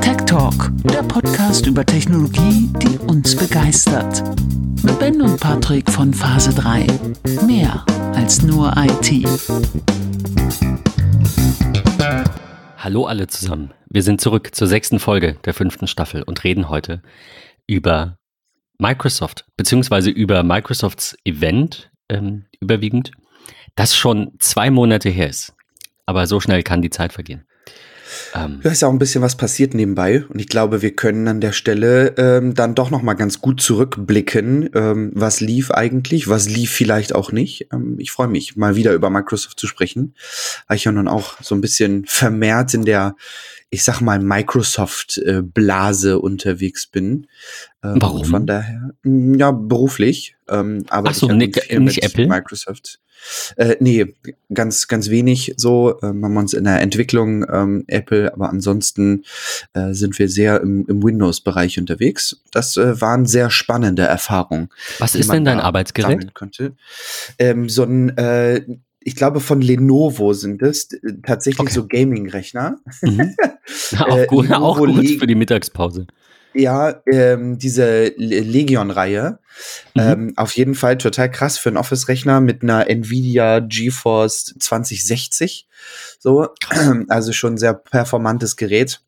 Tech 0.00 0.16
Talk, 0.26 0.70
der 0.84 1.02
Podcast 1.02 1.66
über 1.66 1.84
Technologie, 1.86 2.70
die 2.82 2.98
uns 2.98 3.34
begeistert. 3.36 4.22
Mit 4.82 4.98
Ben 4.98 5.22
und 5.22 5.40
Patrick 5.40 5.90
von 5.90 6.12
Phase 6.12 6.52
3. 6.54 6.86
Mehr 7.46 7.84
als 8.14 8.42
nur 8.42 8.74
IT. 8.76 9.26
Hallo 12.76 13.06
alle 13.06 13.26
zusammen. 13.26 13.72
Wir 13.88 14.02
sind 14.02 14.20
zurück 14.20 14.54
zur 14.54 14.66
sechsten 14.66 14.98
Folge 14.98 15.38
der 15.44 15.54
fünften 15.54 15.86
Staffel 15.86 16.22
und 16.22 16.44
reden 16.44 16.68
heute 16.68 17.02
über 17.66 18.18
Microsoft, 18.78 19.46
beziehungsweise 19.56 20.10
über 20.10 20.42
Microsofts 20.42 21.16
Event 21.24 21.90
ähm, 22.08 22.44
überwiegend, 22.60 23.12
das 23.74 23.96
schon 23.96 24.32
zwei 24.38 24.70
Monate 24.70 25.08
her 25.08 25.28
ist. 25.28 25.55
Aber 26.06 26.26
so 26.26 26.40
schnell 26.40 26.62
kann 26.62 26.82
die 26.82 26.90
Zeit 26.90 27.12
vergehen. 27.12 27.44
Ähm, 28.34 28.60
da 28.62 28.70
ist 28.70 28.82
ja 28.82 28.88
auch 28.88 28.92
ein 28.92 28.98
bisschen 28.98 29.22
was 29.22 29.36
passiert 29.36 29.74
nebenbei. 29.74 30.24
Und 30.28 30.38
ich 30.38 30.48
glaube, 30.48 30.82
wir 30.82 30.94
können 30.94 31.26
an 31.28 31.40
der 31.40 31.52
Stelle 31.52 32.14
ähm, 32.16 32.54
dann 32.54 32.74
doch 32.74 32.90
noch 32.90 33.02
mal 33.02 33.14
ganz 33.14 33.40
gut 33.40 33.60
zurückblicken, 33.60 34.70
ähm, 34.74 35.10
was 35.14 35.40
lief 35.40 35.70
eigentlich, 35.70 36.28
was 36.28 36.48
lief 36.48 36.70
vielleicht 36.70 37.14
auch 37.14 37.32
nicht. 37.32 37.68
Ähm, 37.72 37.96
ich 37.98 38.12
freue 38.12 38.28
mich, 38.28 38.56
mal 38.56 38.76
wieder 38.76 38.92
über 38.92 39.10
Microsoft 39.10 39.58
zu 39.58 39.66
sprechen, 39.66 40.14
weil 40.68 40.76
ich 40.76 40.84
ja 40.84 40.92
nun 40.92 41.08
auch 41.08 41.34
so 41.40 41.54
ein 41.54 41.60
bisschen 41.60 42.04
vermehrt 42.06 42.74
in 42.74 42.84
der 42.84 43.16
ich 43.70 43.84
sag 43.84 44.00
mal, 44.00 44.18
Microsoft-Blase 44.18 46.10
äh, 46.10 46.14
unterwegs 46.14 46.86
bin. 46.86 47.26
Ähm, 47.82 47.96
Warum? 48.00 48.24
Von 48.24 48.46
daher, 48.46 48.92
ja, 49.04 49.50
beruflich. 49.50 50.36
Ähm, 50.48 50.84
aber 50.88 51.10
Ach 51.10 51.14
so, 51.14 51.28
nicht, 51.32 51.70
nicht 51.78 52.02
Apple? 52.02 52.26
Microsoft. 52.26 53.00
Äh, 53.56 53.76
nee, 53.80 54.14
ganz, 54.52 54.88
ganz 54.88 55.10
wenig 55.10 55.54
so. 55.56 55.98
Ähm, 56.02 56.24
haben 56.24 56.34
wir 56.34 56.40
uns 56.40 56.52
in 56.52 56.64
der 56.64 56.80
Entwicklung 56.80 57.44
ähm, 57.50 57.84
Apple, 57.88 58.32
aber 58.32 58.50
ansonsten 58.50 59.24
äh, 59.74 59.92
sind 59.92 60.18
wir 60.18 60.28
sehr 60.28 60.60
im, 60.60 60.86
im 60.86 61.02
Windows-Bereich 61.02 61.78
unterwegs. 61.78 62.42
Das 62.52 62.76
äh, 62.76 63.00
waren 63.00 63.26
sehr 63.26 63.50
spannende 63.50 64.02
Erfahrungen. 64.02 64.68
Was 64.98 65.14
ist 65.14 65.32
denn 65.32 65.44
dein 65.44 65.60
Arbeitsgerät? 65.60 66.30
Ähm, 67.38 67.68
so 67.68 67.82
ein 67.82 68.16
äh, 68.16 68.62
ich 69.06 69.14
glaube, 69.14 69.38
von 69.38 69.60
Lenovo 69.60 70.32
sind 70.32 70.62
es 70.62 70.92
äh, 70.92 71.12
tatsächlich 71.24 71.60
okay. 71.60 71.72
so 71.72 71.86
Gaming-Rechner. 71.86 72.78
Mhm. 73.02 73.36
auch, 74.00 74.18
äh, 74.18 74.26
gut, 74.26 74.50
auch 74.50 74.78
gut 74.78 75.08
für 75.20 75.28
die 75.28 75.36
Mittagspause. 75.36 76.08
Ja, 76.54 77.02
ähm, 77.06 77.56
diese 77.56 78.12
Legion-Reihe. 78.16 79.38
Mhm. 79.94 80.00
Ähm, 80.00 80.32
auf 80.36 80.56
jeden 80.56 80.74
Fall 80.74 80.98
total 80.98 81.30
krass 81.30 81.56
für 81.56 81.68
einen 81.68 81.76
Office-Rechner 81.76 82.40
mit 82.40 82.64
einer 82.64 82.90
Nvidia 82.90 83.60
GeForce 83.60 84.56
2060. 84.58 85.68
So, 86.18 86.48
also 87.08 87.32
schon 87.32 87.58
sehr 87.58 87.74
performantes 87.74 88.56
Gerät. 88.56 89.02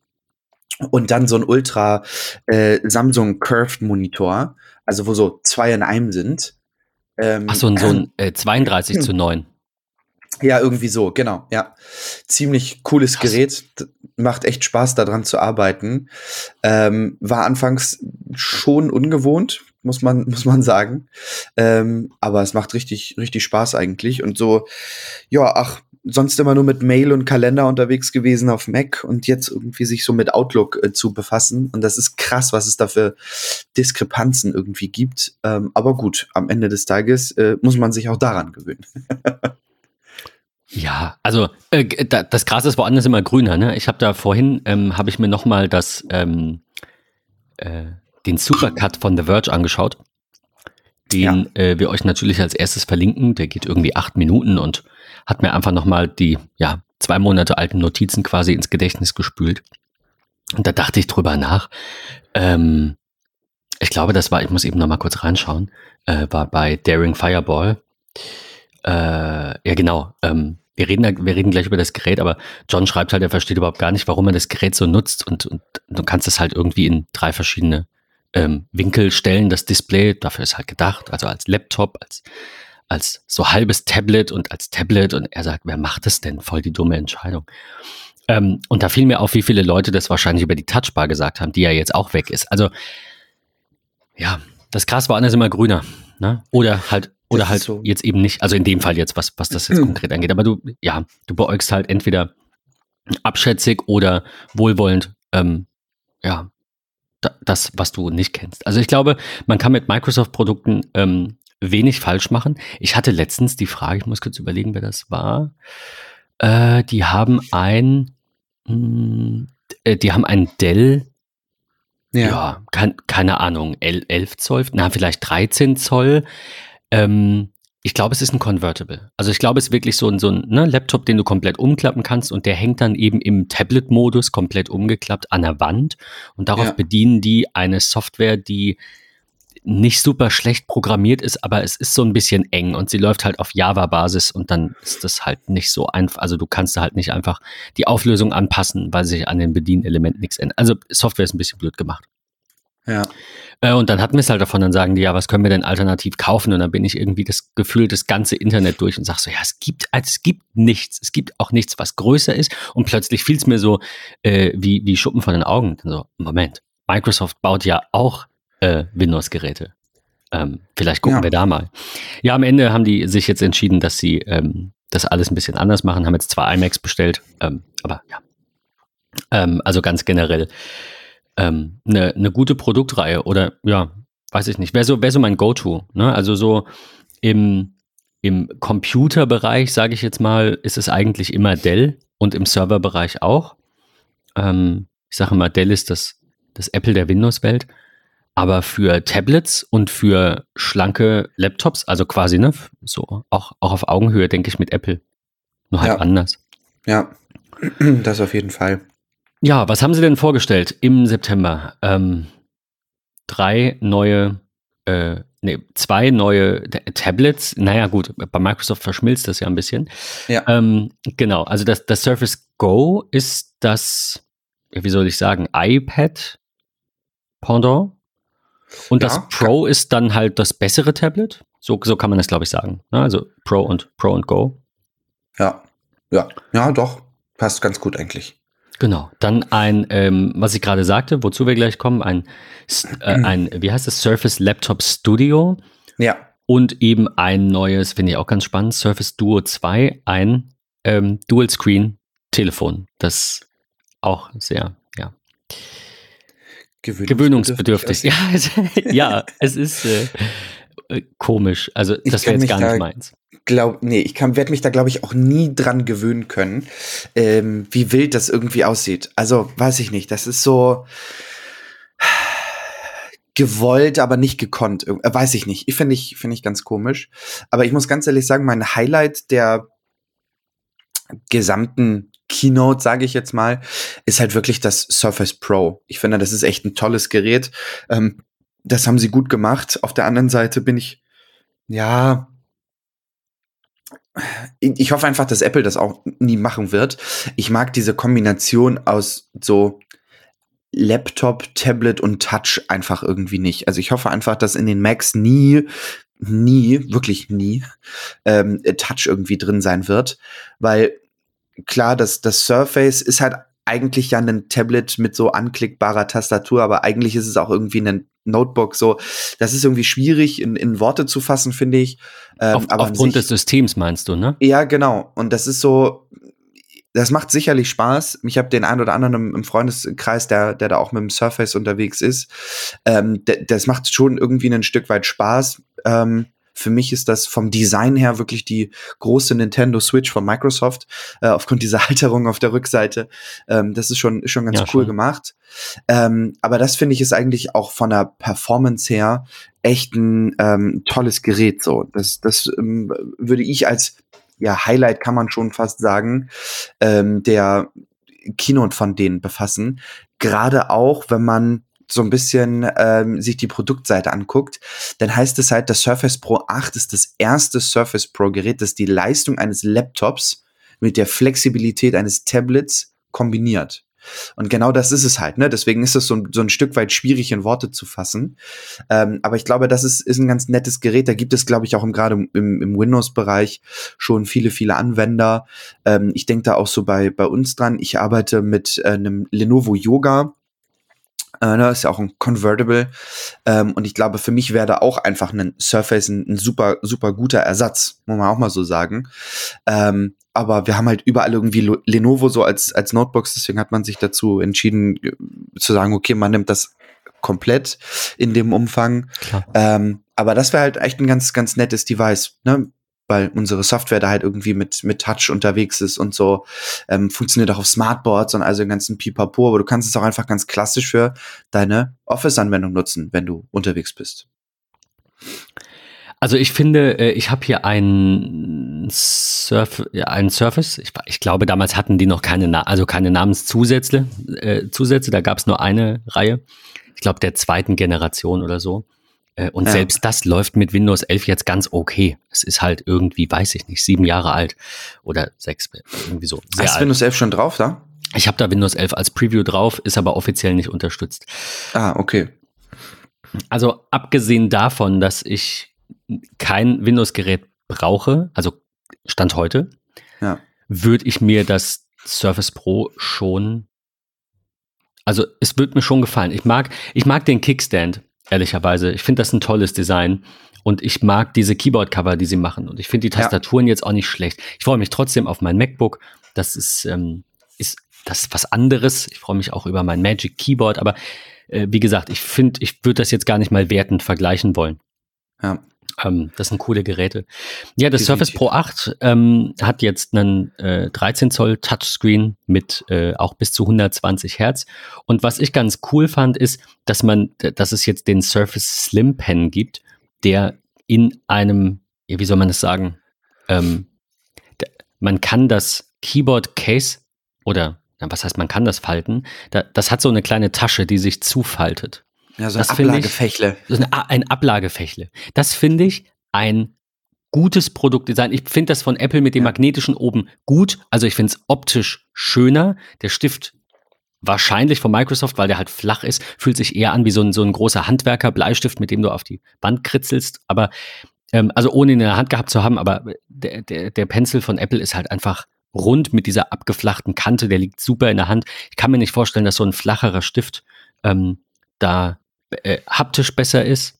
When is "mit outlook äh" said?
30.13-30.93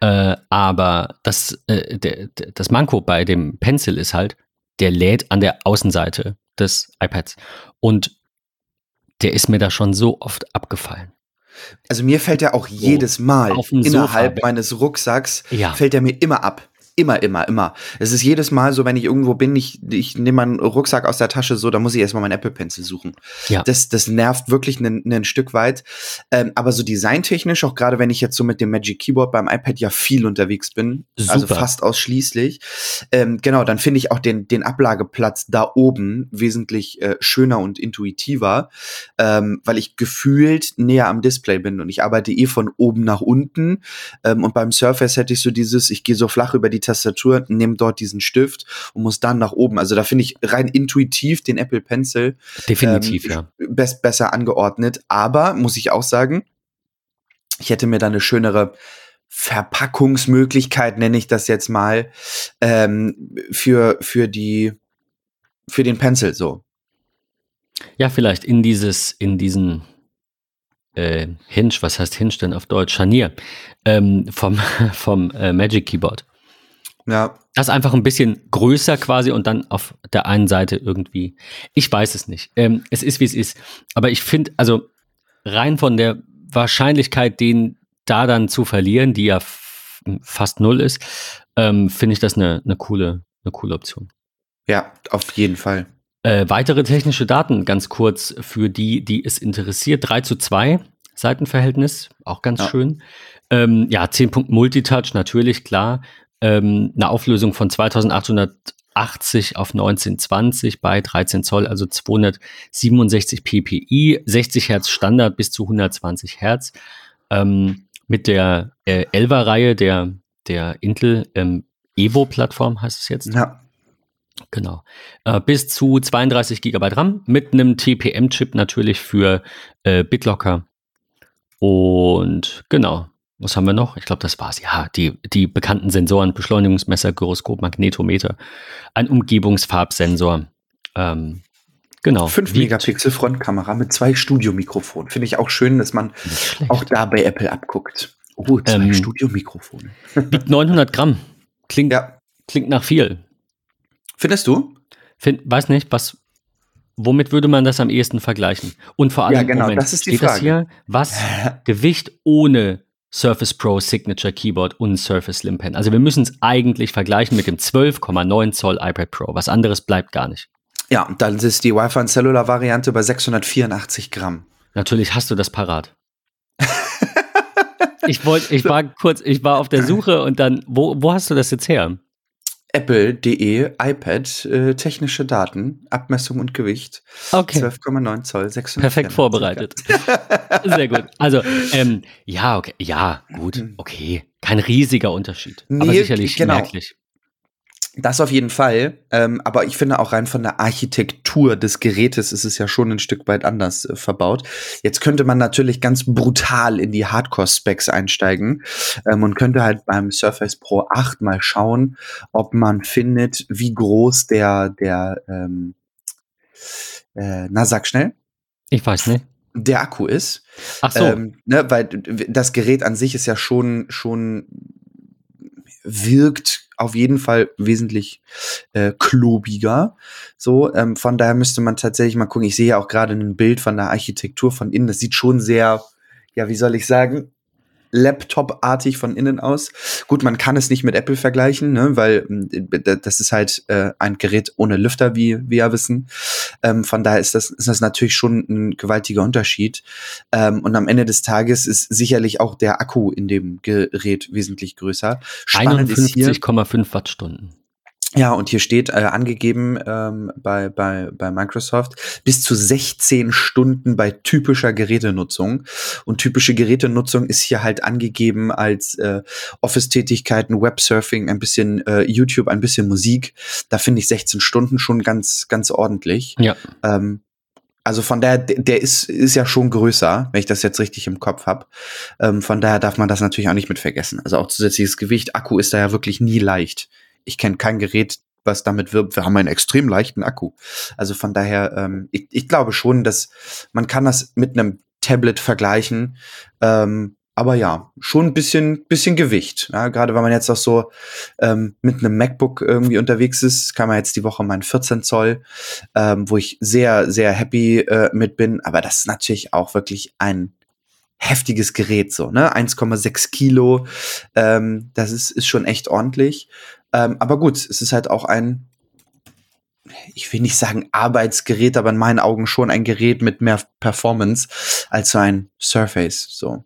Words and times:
Äh, 0.00 0.36
aber 0.50 1.18
das, 1.22 1.58
äh, 1.66 1.98
der, 1.98 2.26
der, 2.28 2.52
das 2.52 2.70
Manko 2.70 3.00
bei 3.00 3.24
dem 3.24 3.58
Pencil 3.58 3.96
ist 3.98 4.14
halt, 4.14 4.36
der 4.80 4.90
lädt 4.90 5.30
an 5.30 5.40
der 5.40 5.58
Außenseite 5.64 6.36
des 6.58 6.92
iPads. 7.02 7.36
Und 7.80 8.16
der 9.22 9.32
ist 9.32 9.48
mir 9.48 9.58
da 9.58 9.70
schon 9.70 9.94
so 9.94 10.18
oft 10.20 10.54
abgefallen. 10.54 11.12
Also 11.88 12.02
mir 12.02 12.18
fällt 12.18 12.42
er 12.42 12.54
auch 12.54 12.66
jedes 12.66 13.18
Mal 13.20 13.52
innerhalb 13.70 14.34
Sofa. 14.36 14.46
meines 14.46 14.80
Rucksacks, 14.80 15.44
Ja. 15.50 15.72
fällt 15.72 15.94
er 15.94 16.00
mir 16.00 16.20
immer 16.20 16.42
ab. 16.42 16.68
Immer, 16.96 17.20
immer, 17.24 17.48
immer. 17.48 17.74
Es 17.98 18.12
ist 18.12 18.22
jedes 18.22 18.52
Mal 18.52 18.72
so, 18.72 18.84
wenn 18.84 18.96
ich 18.96 19.02
irgendwo 19.02 19.34
bin, 19.34 19.56
ich, 19.56 19.80
ich 19.90 20.16
nehme 20.16 20.36
meinen 20.36 20.60
Rucksack 20.60 21.06
aus 21.06 21.18
der 21.18 21.28
Tasche 21.28 21.56
so, 21.56 21.70
da 21.70 21.80
muss 21.80 21.96
ich 21.96 22.00
erstmal 22.00 22.20
meinen 22.20 22.32
Apple 22.32 22.52
Pencil 22.52 22.84
suchen. 22.84 23.16
Ja. 23.48 23.64
Das, 23.64 23.88
das 23.88 24.06
nervt 24.06 24.48
wirklich 24.48 24.78
ein, 24.78 25.24
Stück 25.24 25.54
weit. 25.54 25.82
Ähm, 26.30 26.52
aber 26.54 26.70
so 26.70 26.84
designtechnisch, 26.84 27.64
auch 27.64 27.74
gerade 27.74 27.98
wenn 27.98 28.10
ich 28.10 28.20
jetzt 28.20 28.36
so 28.36 28.44
mit 28.44 28.60
dem 28.60 28.70
Magic 28.70 29.00
Keyboard 29.00 29.32
beim 29.32 29.48
iPad 29.48 29.80
ja 29.80 29.90
viel 29.90 30.24
unterwegs 30.24 30.72
bin, 30.72 31.04
also 31.26 31.46
Super. 31.46 31.56
fast 31.56 31.82
ausschließlich, 31.82 32.60
ähm, 33.10 33.38
genau, 33.42 33.64
dann 33.64 33.78
finde 33.78 33.98
ich 33.98 34.12
auch 34.12 34.20
den, 34.20 34.46
den 34.46 34.62
Ablageplatz 34.62 35.46
da 35.46 35.68
oben 35.74 36.28
wesentlich 36.30 37.02
äh, 37.02 37.16
schöner 37.18 37.58
und 37.58 37.80
intuitiver, 37.80 38.68
ähm, 39.18 39.60
weil 39.64 39.78
ich 39.78 39.96
gefühlt 39.96 40.74
näher 40.76 41.08
am 41.08 41.22
Display 41.22 41.58
bin 41.58 41.80
und 41.80 41.88
ich 41.88 42.04
arbeite 42.04 42.30
eh 42.30 42.46
von 42.46 42.70
oben 42.76 43.02
nach 43.02 43.20
unten. 43.20 43.82
Ähm, 44.22 44.44
und 44.44 44.54
beim 44.54 44.70
Surface 44.70 45.16
hätte 45.16 45.32
ich 45.32 45.40
so 45.40 45.50
dieses, 45.50 45.90
ich 45.90 46.04
gehe 46.04 46.14
so 46.14 46.28
flach 46.28 46.54
über 46.54 46.70
die 46.70 46.83
Tastatur, 46.84 47.44
nehme 47.48 47.76
dort 47.76 48.00
diesen 48.00 48.20
Stift 48.20 48.66
und 48.94 49.02
muss 49.02 49.20
dann 49.20 49.38
nach 49.38 49.52
oben. 49.52 49.78
Also 49.78 49.94
da 49.94 50.04
finde 50.04 50.24
ich 50.24 50.36
rein 50.42 50.68
intuitiv 50.68 51.42
den 51.42 51.58
Apple 51.58 51.80
Pencil 51.80 52.36
Definitiv, 52.68 53.24
ähm, 53.26 53.30
ja. 53.30 53.48
best, 53.68 54.02
besser 54.02 54.32
angeordnet. 54.32 55.00
Aber 55.08 55.54
muss 55.54 55.76
ich 55.76 55.90
auch 55.90 56.02
sagen, 56.02 56.44
ich 57.58 57.70
hätte 57.70 57.86
mir 57.86 57.98
da 57.98 58.06
eine 58.06 58.20
schönere 58.20 58.74
Verpackungsmöglichkeit, 59.28 60.98
nenne 60.98 61.18
ich 61.18 61.26
das 61.26 61.48
jetzt 61.48 61.68
mal, 61.68 62.10
ähm, 62.60 63.36
für, 63.50 63.98
für 64.00 64.28
die, 64.28 64.72
für 65.68 65.82
den 65.82 65.98
Pencil 65.98 66.34
so. 66.34 66.62
Ja, 67.98 68.10
vielleicht 68.10 68.44
in 68.44 68.62
dieses, 68.62 69.12
in 69.12 69.38
diesen 69.38 69.82
äh, 70.94 71.26
Hinge, 71.48 71.74
was 71.80 71.98
heißt 71.98 72.14
Hinge 72.14 72.34
denn 72.40 72.54
auf 72.54 72.66
Deutsch? 72.66 72.94
Scharnier 72.94 73.32
ähm, 73.84 74.26
vom, 74.30 74.56
vom 74.92 75.30
äh, 75.32 75.52
Magic 75.52 75.86
Keyboard. 75.86 76.24
Ja, 77.06 77.38
Das 77.54 77.66
ist 77.68 77.74
einfach 77.74 77.92
ein 77.92 78.02
bisschen 78.02 78.40
größer 78.50 78.96
quasi 78.96 79.30
und 79.30 79.46
dann 79.46 79.70
auf 79.70 79.94
der 80.12 80.26
einen 80.26 80.48
Seite 80.48 80.76
irgendwie. 80.76 81.36
Ich 81.74 81.90
weiß 81.92 82.14
es 82.14 82.28
nicht. 82.28 82.50
Ähm, 82.56 82.84
es 82.90 83.02
ist, 83.02 83.20
wie 83.20 83.24
es 83.24 83.34
ist. 83.34 83.58
Aber 83.94 84.10
ich 84.10 84.22
finde, 84.22 84.52
also 84.56 84.88
rein 85.44 85.76
von 85.78 85.96
der 85.98 86.22
Wahrscheinlichkeit, 86.50 87.40
den 87.40 87.76
da 88.06 88.26
dann 88.26 88.48
zu 88.48 88.64
verlieren, 88.64 89.12
die 89.12 89.26
ja 89.26 89.40
fast 90.22 90.60
null 90.60 90.80
ist, 90.80 91.00
ähm, 91.56 91.88
finde 91.90 92.14
ich 92.14 92.18
das 92.20 92.34
eine, 92.36 92.62
eine, 92.64 92.76
coole, 92.76 93.22
eine 93.44 93.52
coole 93.52 93.74
Option. 93.74 94.08
ja, 94.66 94.92
auf 95.10 95.30
jeden 95.32 95.56
Fall. 95.56 95.86
Äh, 96.22 96.46
weitere 96.48 96.84
technische 96.84 97.26
Daten 97.26 97.66
ganz 97.66 97.90
kurz 97.90 98.34
für 98.40 98.70
die, 98.70 99.04
die 99.04 99.22
es 99.24 99.36
interessiert. 99.36 100.08
3 100.08 100.22
zu 100.22 100.36
2 100.36 100.80
Seitenverhältnis, 101.14 102.08
auch 102.24 102.40
ganz 102.42 102.60
Ja. 102.60 102.68
schön. 102.68 103.02
Ähm, 103.50 103.86
ja, 103.90 104.10
10 104.10 104.30
Punkt 104.30 104.50
Multitouch, 104.50 105.12
natürlich, 105.14 105.64
klar. 105.64 106.02
Ähm, 106.44 106.92
eine 106.94 107.08
Auflösung 107.08 107.54
von 107.54 107.70
2880 107.70 109.56
auf 109.56 109.72
1920 109.72 110.82
bei 110.82 111.00
13 111.00 111.42
Zoll, 111.42 111.66
also 111.66 111.86
267 111.86 113.44
ppi, 113.44 114.22
60 114.26 114.68
Hertz 114.68 114.90
Standard 114.90 115.38
bis 115.38 115.50
zu 115.50 115.62
120 115.62 116.42
Hertz. 116.42 116.72
Ähm, 117.30 117.86
mit 118.08 118.26
der 118.26 118.72
äh, 118.84 119.06
11er-Reihe 119.14 119.74
der, 119.74 120.12
der 120.46 120.76
Intel 120.82 121.30
ähm, 121.34 121.64
Evo-Plattform 121.96 122.82
heißt 122.82 123.00
es 123.00 123.08
jetzt. 123.08 123.32
Ja, 123.32 123.64
Genau. 124.50 124.82
Äh, 125.24 125.40
bis 125.40 125.68
zu 125.68 126.00
32 126.00 126.60
GB 126.60 126.88
RAM 126.88 127.22
mit 127.24 127.54
einem 127.54 127.78
TPM-Chip 127.78 128.54
natürlich 128.54 129.00
für 129.00 129.42
äh, 129.84 130.04
BitLocker. 130.04 130.66
Und 131.60 132.64
genau. 132.68 133.08
Was 133.44 133.56
haben 133.56 133.66
wir 133.66 133.74
noch? 133.74 133.96
Ich 133.98 134.06
glaube, 134.06 134.20
das 134.20 134.38
war's. 134.38 134.60
Ja, 134.62 134.88
die, 134.96 135.18
die 135.32 135.46
bekannten 135.46 135.90
Sensoren, 135.90 136.32
Beschleunigungsmesser, 136.32 137.12
Gyroskop, 137.12 137.60
Magnetometer, 137.60 138.36
ein 138.94 139.08
Umgebungsfarbsensor. 139.08 140.46
Ähm, 140.96 141.42
genau. 142.02 142.26
5 142.26 142.50
Wiegt- 142.54 142.58
Megapixel 142.64 143.10
Frontkamera 143.10 143.74
mit 143.74 143.92
zwei 143.92 144.14
Studiomikrofonen. 144.14 145.10
Finde 145.10 145.26
ich 145.26 145.38
auch 145.38 145.50
schön, 145.50 145.76
dass 145.78 145.92
man 145.92 146.12
schlecht. 146.16 146.70
auch 146.70 146.84
da 146.84 147.04
bei 147.04 147.22
Apple 147.22 147.52
abguckt. 147.52 148.16
Oh, 148.36 148.60
zwei 148.60 148.72
Ähm, 148.76 148.94
Studiomikrofone. 148.94 149.90
Wiegt 150.14 150.48
900 150.48 150.92
Gramm. 150.92 151.18
Klingt, 151.68 151.92
Ja, 151.92 152.18
klingt 152.48 152.68
nach 152.68 152.82
viel. 152.82 153.18
findest 154.16 154.46
du? 154.46 154.74
Find, 155.18 155.42
weiß 155.44 155.68
nicht, 155.68 155.92
was, 155.92 156.16
womit 156.96 157.30
würde 157.30 157.48
man 157.48 157.64
das 157.64 157.78
am 157.78 157.90
ehesten 157.90 158.20
vergleichen? 158.20 158.72
Und 158.96 159.12
vor 159.12 159.26
allem, 159.26 159.34
Ja, 159.34 159.42
genau, 159.42 159.70
das 159.74 159.92
ist 159.92 160.06
die 160.06 160.10
steht 160.12 160.22
das 160.22 160.30
Frage. 160.32 160.40
hier, 160.42 160.66
was 160.86 161.18
Gewicht 161.64 162.10
ohne 162.24 162.82
Surface 163.14 163.54
Pro 163.54 163.78
Signature 163.78 164.32
Keyboard 164.32 164.80
und 164.80 164.96
Surface 164.96 165.38
Slim 165.38 165.56
Pen. 165.56 165.76
Also 165.76 165.92
wir 165.92 166.00
müssen 166.00 166.24
es 166.24 166.32
eigentlich 166.40 166.90
vergleichen 166.90 167.36
mit 167.36 167.46
dem 167.46 167.58
12,9 167.58 168.50
Zoll 168.50 168.76
iPad 168.80 169.10
Pro. 169.12 169.34
Was 169.34 169.48
anderes 169.48 169.82
bleibt 169.82 170.10
gar 170.10 170.26
nicht. 170.26 170.48
Ja, 170.90 171.06
und 171.06 171.22
dann 171.22 171.36
ist 171.36 171.62
die 171.62 171.72
Wi-Fi 171.72 172.00
und 172.00 172.08
Cellular 172.08 172.48
Variante 172.48 172.90
bei 172.90 173.02
684 173.02 174.10
Gramm. 174.10 174.46
Natürlich 174.74 175.14
hast 175.14 175.30
du 175.30 175.36
das 175.36 175.48
parat. 175.48 175.94
ich 178.08 178.26
wollte, 178.26 178.52
ich 178.52 178.64
war 178.64 178.82
kurz, 178.82 179.20
ich 179.20 179.44
war 179.44 179.58
auf 179.58 179.68
der 179.68 179.84
Suche 179.84 180.22
und 180.22 180.40
dann, 180.40 180.64
wo, 180.66 181.00
wo 181.00 181.12
hast 181.12 181.30
du 181.30 181.36
das 181.36 181.52
jetzt 181.52 181.68
her? 181.68 181.96
Apple.de 182.74 183.72
iPad, 183.80 184.44
äh, 184.46 184.74
technische 184.74 185.24
Daten, 185.24 185.86
Abmessung 185.90 186.40
und 186.40 186.54
Gewicht. 186.54 187.02
Okay. 187.32 187.58
12,9 187.58 188.24
Zoll, 188.24 188.50
684 188.50 188.80
Perfekt 188.80 189.12
vorbereitet. 189.12 189.74
Sehr 190.64 190.88
gut. 190.88 191.04
Also, 191.18 191.42
ähm, 191.72 192.02
ja, 192.24 192.58
okay, 192.58 192.74
ja, 192.80 193.22
gut, 193.34 193.62
okay. 193.76 194.24
Kein 194.40 194.58
riesiger 194.58 195.12
Unterschied. 195.12 195.64
aber 195.70 195.92
Nee, 195.92 195.98
sicherlich 196.00 196.36
genau. 196.36 196.54
merklich. 196.54 196.96
Das 197.96 198.20
auf 198.20 198.30
jeden 198.32 198.50
Fall. 198.50 198.98
Ähm, 199.10 199.40
aber 199.44 199.64
ich 199.66 199.76
finde 199.76 200.00
auch 200.00 200.12
rein 200.12 200.26
von 200.26 200.42
der 200.42 200.58
Architektur 200.58 201.54
des 201.54 201.78
Gerätes 201.78 202.32
ist 202.32 202.44
es 202.44 202.58
ja 202.58 202.66
schon 202.66 202.90
ein 202.90 202.98
Stück 202.98 203.28
weit 203.28 203.44
anders 203.44 203.84
äh, 203.84 203.94
verbaut. 203.94 204.42
Jetzt 204.82 205.00
könnte 205.00 205.22
man 205.24 205.38
natürlich 205.38 205.80
ganz 205.80 206.04
brutal 206.04 206.80
in 206.80 206.90
die 206.90 207.06
Hardcore-Specs 207.06 207.88
einsteigen 207.88 208.64
ähm, 209.08 209.22
und 209.22 209.36
könnte 209.36 209.62
halt 209.62 209.86
beim 209.86 210.10
Surface 210.10 210.56
Pro 210.56 210.88
8 210.92 211.20
mal 211.20 211.40
schauen, 211.40 211.96
ob 212.32 212.52
man 212.52 212.82
findet, 212.82 213.46
wie 213.48 213.72
groß 213.72 214.26
der, 214.26 214.70
der, 214.70 215.22
ähm, 215.28 215.74
äh, 217.14 217.46
na 217.48 217.64
sag 217.64 217.86
schnell, 217.86 218.14
Ich 218.70 218.84
weiß 218.84 219.06
nicht. 219.06 219.24
der 219.54 219.80
Akku 219.80 220.06
ist. 220.06 220.42
Ach 220.82 220.90
so. 220.90 221.04
Ähm, 221.04 221.36
ne, 221.44 221.70
weil 221.70 221.84
das 221.84 222.52
Gerät 222.52 222.82
an 222.82 222.96
sich 222.96 223.14
ist 223.14 223.26
ja 223.26 223.36
schon, 223.36 223.86
schon 223.88 224.46
wirkt 225.84 226.63
auf 226.76 226.94
jeden 226.94 227.18
Fall 227.18 227.50
wesentlich 227.58 228.22
äh, 228.72 228.92
klobiger. 228.98 229.96
So, 230.36 230.74
ähm, 230.74 230.96
von 230.96 231.18
daher 231.18 231.34
müsste 231.34 231.60
man 231.60 231.76
tatsächlich 231.76 232.16
mal 232.16 232.26
gucken. 232.26 232.48
Ich 232.48 232.56
sehe 232.56 232.68
ja 232.68 232.78
auch 232.78 232.88
gerade 232.88 233.14
ein 233.14 233.36
Bild 233.36 233.60
von 233.60 233.76
der 233.76 233.90
Architektur 233.90 234.50
von 234.52 234.72
innen. 234.72 234.86
Das 234.86 234.98
sieht 234.98 235.14
schon 235.14 235.40
sehr, 235.40 235.82
ja, 236.34 236.48
wie 236.48 236.56
soll 236.56 236.74
ich 236.74 236.86
sagen, 236.86 237.33
Laptop-artig 237.94 238.98
von 238.98 239.16
innen 239.16 239.38
aus. 239.38 239.70
Gut, 240.08 240.24
man 240.24 240.36
kann 240.36 240.56
es 240.56 240.68
nicht 240.68 240.82
mit 240.82 240.96
Apple 240.96 241.16
vergleichen, 241.16 241.72
ne, 241.72 241.96
weil 241.96 242.26
äh, 242.50 242.96
das 243.00 243.20
ist 243.20 243.30
halt 243.30 243.62
äh, 243.68 243.92
ein 244.00 244.18
Gerät 244.18 244.52
ohne 244.56 244.76
Lüfter, 244.76 245.14
wie 245.14 245.38
wir 245.48 245.58
ja 245.58 245.72
wissen. 245.72 246.08
Ähm, 246.62 246.82
von 246.82 247.04
daher 247.04 247.20
ist 247.20 247.34
das, 247.34 247.50
ist 247.50 247.68
das 247.68 247.80
natürlich 247.80 248.16
schon 248.16 248.44
ein 248.48 248.76
gewaltiger 248.76 249.22
Unterschied. 249.22 249.84
Ähm, 250.32 250.60
und 250.62 250.74
am 250.74 250.88
Ende 250.88 251.04
des 251.04 251.22
Tages 251.22 251.66
ist 251.66 251.94
sicherlich 251.94 252.40
auch 252.40 252.56
der 252.56 252.80
Akku 252.80 253.12
in 253.12 253.28
dem 253.28 253.60
Gerät 253.62 254.28
wesentlich 254.32 254.74
größer. 254.74 255.20
Spannend 255.46 255.90
ist 255.90 256.14
hier, 256.14 256.32
51,5 256.32 256.92
Wattstunden. 256.92 257.54
Ja, 258.16 258.32
und 258.32 258.48
hier 258.48 258.60
steht 258.60 258.90
äh, 258.90 258.92
angegeben 258.92 259.78
ähm, 259.86 260.32
bei, 260.36 260.68
bei, 260.68 261.10
bei 261.12 261.30
Microsoft 261.30 261.94
bis 262.24 262.42
zu 262.42 262.54
16 262.54 263.32
Stunden 263.32 263.96
bei 263.96 264.12
typischer 264.12 264.72
Gerätenutzung. 264.72 265.64
Und 266.04 266.18
typische 266.18 266.54
Gerätenutzung 266.54 267.26
ist 267.26 267.42
hier 267.42 267.62
halt 267.62 267.82
angegeben 267.82 268.52
als 268.52 268.94
äh, 268.96 269.22
Office-Tätigkeiten, 269.60 270.60
Websurfing, 270.60 271.28
ein 271.28 271.38
bisschen 271.38 271.84
äh, 271.86 272.02
YouTube, 272.02 272.48
ein 272.48 272.60
bisschen 272.60 272.88
Musik. 272.88 273.34
Da 273.68 273.78
finde 273.78 273.98
ich 273.98 274.08
16 274.08 274.40
Stunden 274.40 274.78
schon 274.78 275.02
ganz, 275.02 275.48
ganz 275.48 275.70
ordentlich. 275.70 276.36
Ja. 276.38 276.56
Ähm, 276.84 277.20
also 277.82 278.00
von 278.00 278.22
daher, 278.22 278.38
der 278.38 278.80
ist, 278.80 279.10
ist 279.10 279.34
ja 279.34 279.44
schon 279.44 279.68
größer, 279.68 280.30
wenn 280.32 280.38
ich 280.38 280.46
das 280.46 280.62
jetzt 280.62 280.80
richtig 280.80 281.06
im 281.06 281.20
Kopf 281.20 281.44
habe. 281.46 281.66
Ähm, 282.18 282.40
von 282.40 282.62
daher 282.62 282.78
darf 282.78 282.96
man 282.96 283.08
das 283.08 283.20
natürlich 283.20 283.48
auch 283.50 283.54
nicht 283.54 283.68
mit 283.68 283.78
vergessen. 283.78 284.20
Also 284.24 284.38
auch 284.38 284.46
zusätzliches 284.46 284.96
Gewicht. 284.96 285.36
Akku 285.36 285.58
ist 285.58 285.74
da 285.74 285.78
ja 285.78 285.92
wirklich 285.92 286.20
nie 286.20 286.38
leicht 286.38 286.88
ich 287.24 287.38
kenne 287.38 287.56
kein 287.56 287.78
Gerät, 287.78 288.18
was 288.44 288.62
damit 288.62 288.92
wirbt, 288.92 289.16
wir 289.16 289.24
haben 289.24 289.36
einen 289.36 289.48
extrem 289.48 289.88
leichten 289.88 290.22
Akku. 290.22 290.52
Also 290.96 291.14
von 291.14 291.32
daher, 291.32 291.74
ähm, 291.76 292.08
ich, 292.12 292.26
ich 292.30 292.48
glaube 292.48 292.72
schon, 292.72 293.04
dass 293.04 293.30
man 293.72 293.86
kann 293.86 294.04
das 294.04 294.32
mit 294.34 294.58
einem 294.58 294.80
Tablet 295.00 295.40
vergleichen. 295.40 296.16
Ähm, 296.60 297.16
aber 297.36 297.56
ja, 297.56 297.90
schon 297.98 298.26
ein 298.26 298.34
bisschen, 298.34 298.84
bisschen 298.86 299.16
Gewicht. 299.16 299.68
Ja, 299.72 299.88
Gerade 299.88 300.14
wenn 300.14 300.22
man 300.22 300.30
jetzt 300.30 300.48
auch 300.50 300.56
so 300.56 300.92
ähm, 301.40 301.74
mit 301.82 301.96
einem 301.96 302.16
MacBook 302.16 302.60
irgendwie 302.60 302.98
unterwegs 302.98 303.42
ist, 303.42 303.74
kam 303.74 303.90
ja 303.90 303.96
jetzt 303.96 304.14
die 304.14 304.22
Woche 304.22 304.44
mein 304.44 304.62
14 304.62 305.02
Zoll, 305.02 305.42
ähm, 305.96 306.30
wo 306.30 306.36
ich 306.36 306.58
sehr, 306.60 307.10
sehr 307.10 307.32
happy 307.32 307.80
äh, 307.80 308.10
mit 308.12 308.36
bin. 308.36 308.60
Aber 308.60 308.80
das 308.80 309.00
ist 309.00 309.06
natürlich 309.08 309.52
auch 309.52 309.74
wirklich 309.74 310.14
ein 310.18 310.54
heftiges 311.16 311.72
Gerät, 311.72 312.12
so, 312.12 312.30
ne? 312.30 312.54
1,6 312.54 313.30
Kilo. 313.30 313.86
Ähm, 314.34 314.90
das 314.94 315.10
ist, 315.10 315.30
ist 315.30 315.46
schon 315.46 315.64
echt 315.64 315.88
ordentlich. 315.88 316.48
Ähm, 316.94 317.16
aber 317.18 317.38
gut, 317.38 317.56
es 317.56 317.82
ist 317.82 317.92
halt 317.92 318.08
auch 318.08 318.24
ein, 318.24 318.68
ich 320.14 320.32
will 320.32 320.40
nicht 320.40 320.56
sagen 320.56 320.88
Arbeitsgerät, 320.92 321.76
aber 321.76 321.90
in 321.90 321.96
meinen 321.96 322.20
Augen 322.20 322.46
schon 322.46 322.70
ein 322.70 322.84
Gerät 322.84 323.20
mit 323.20 323.40
mehr 323.40 323.60
Performance 323.80 324.48
als 324.90 325.10
so 325.10 325.18
ein 325.18 325.50
Surface. 325.60 326.28
So. 326.30 326.64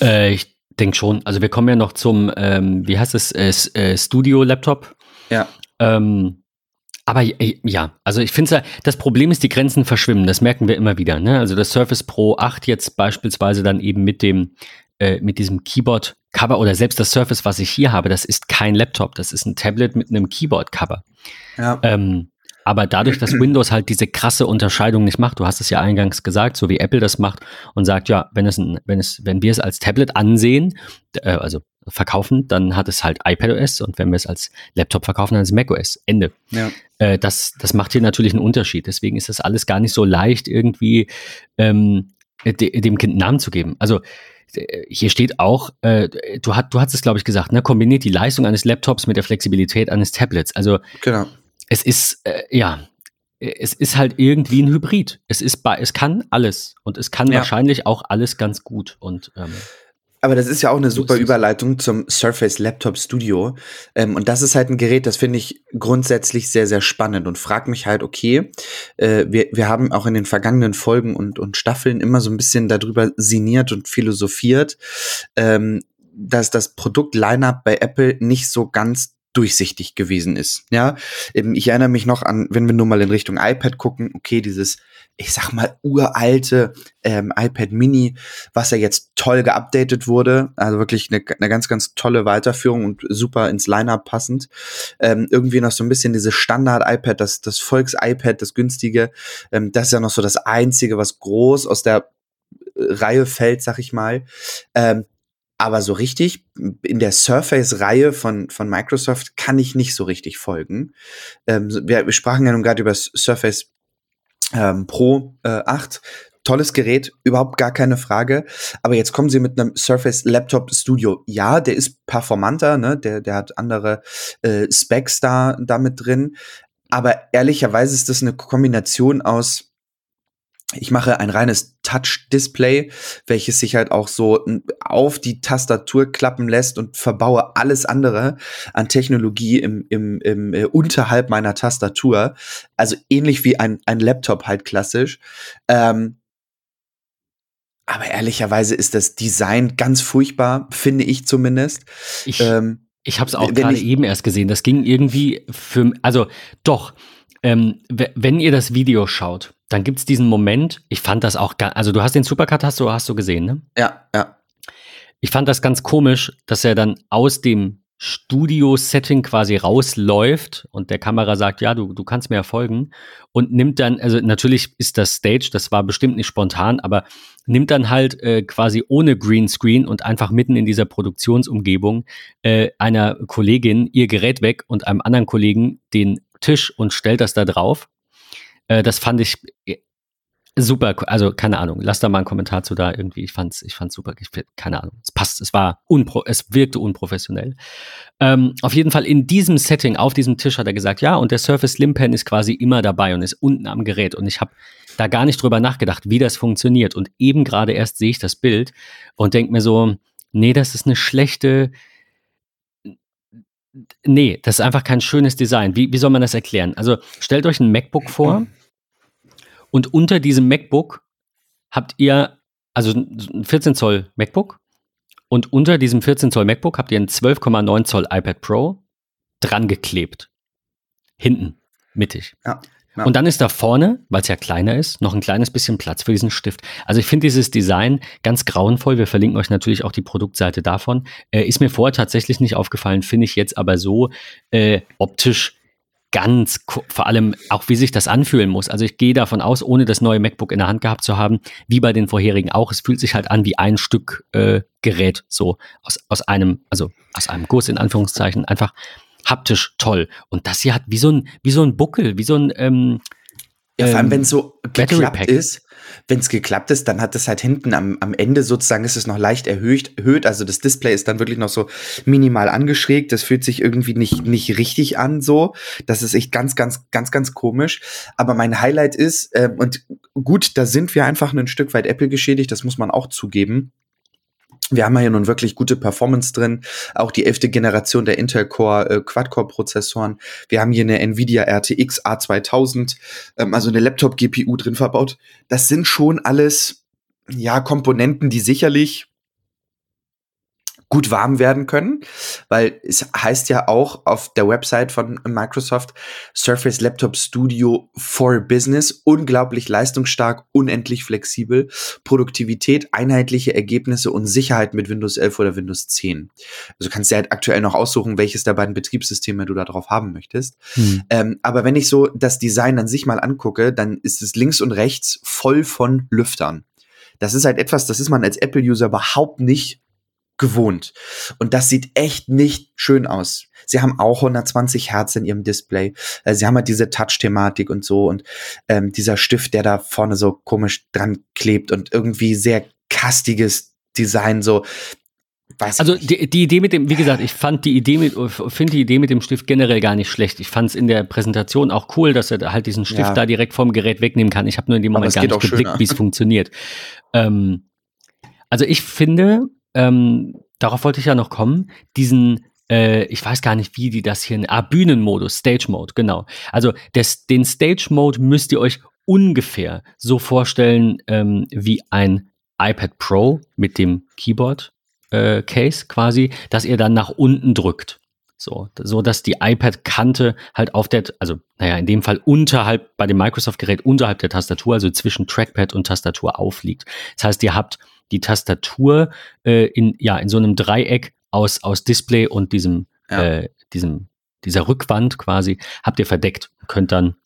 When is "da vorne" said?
233.40-234.00, 339.62-340.16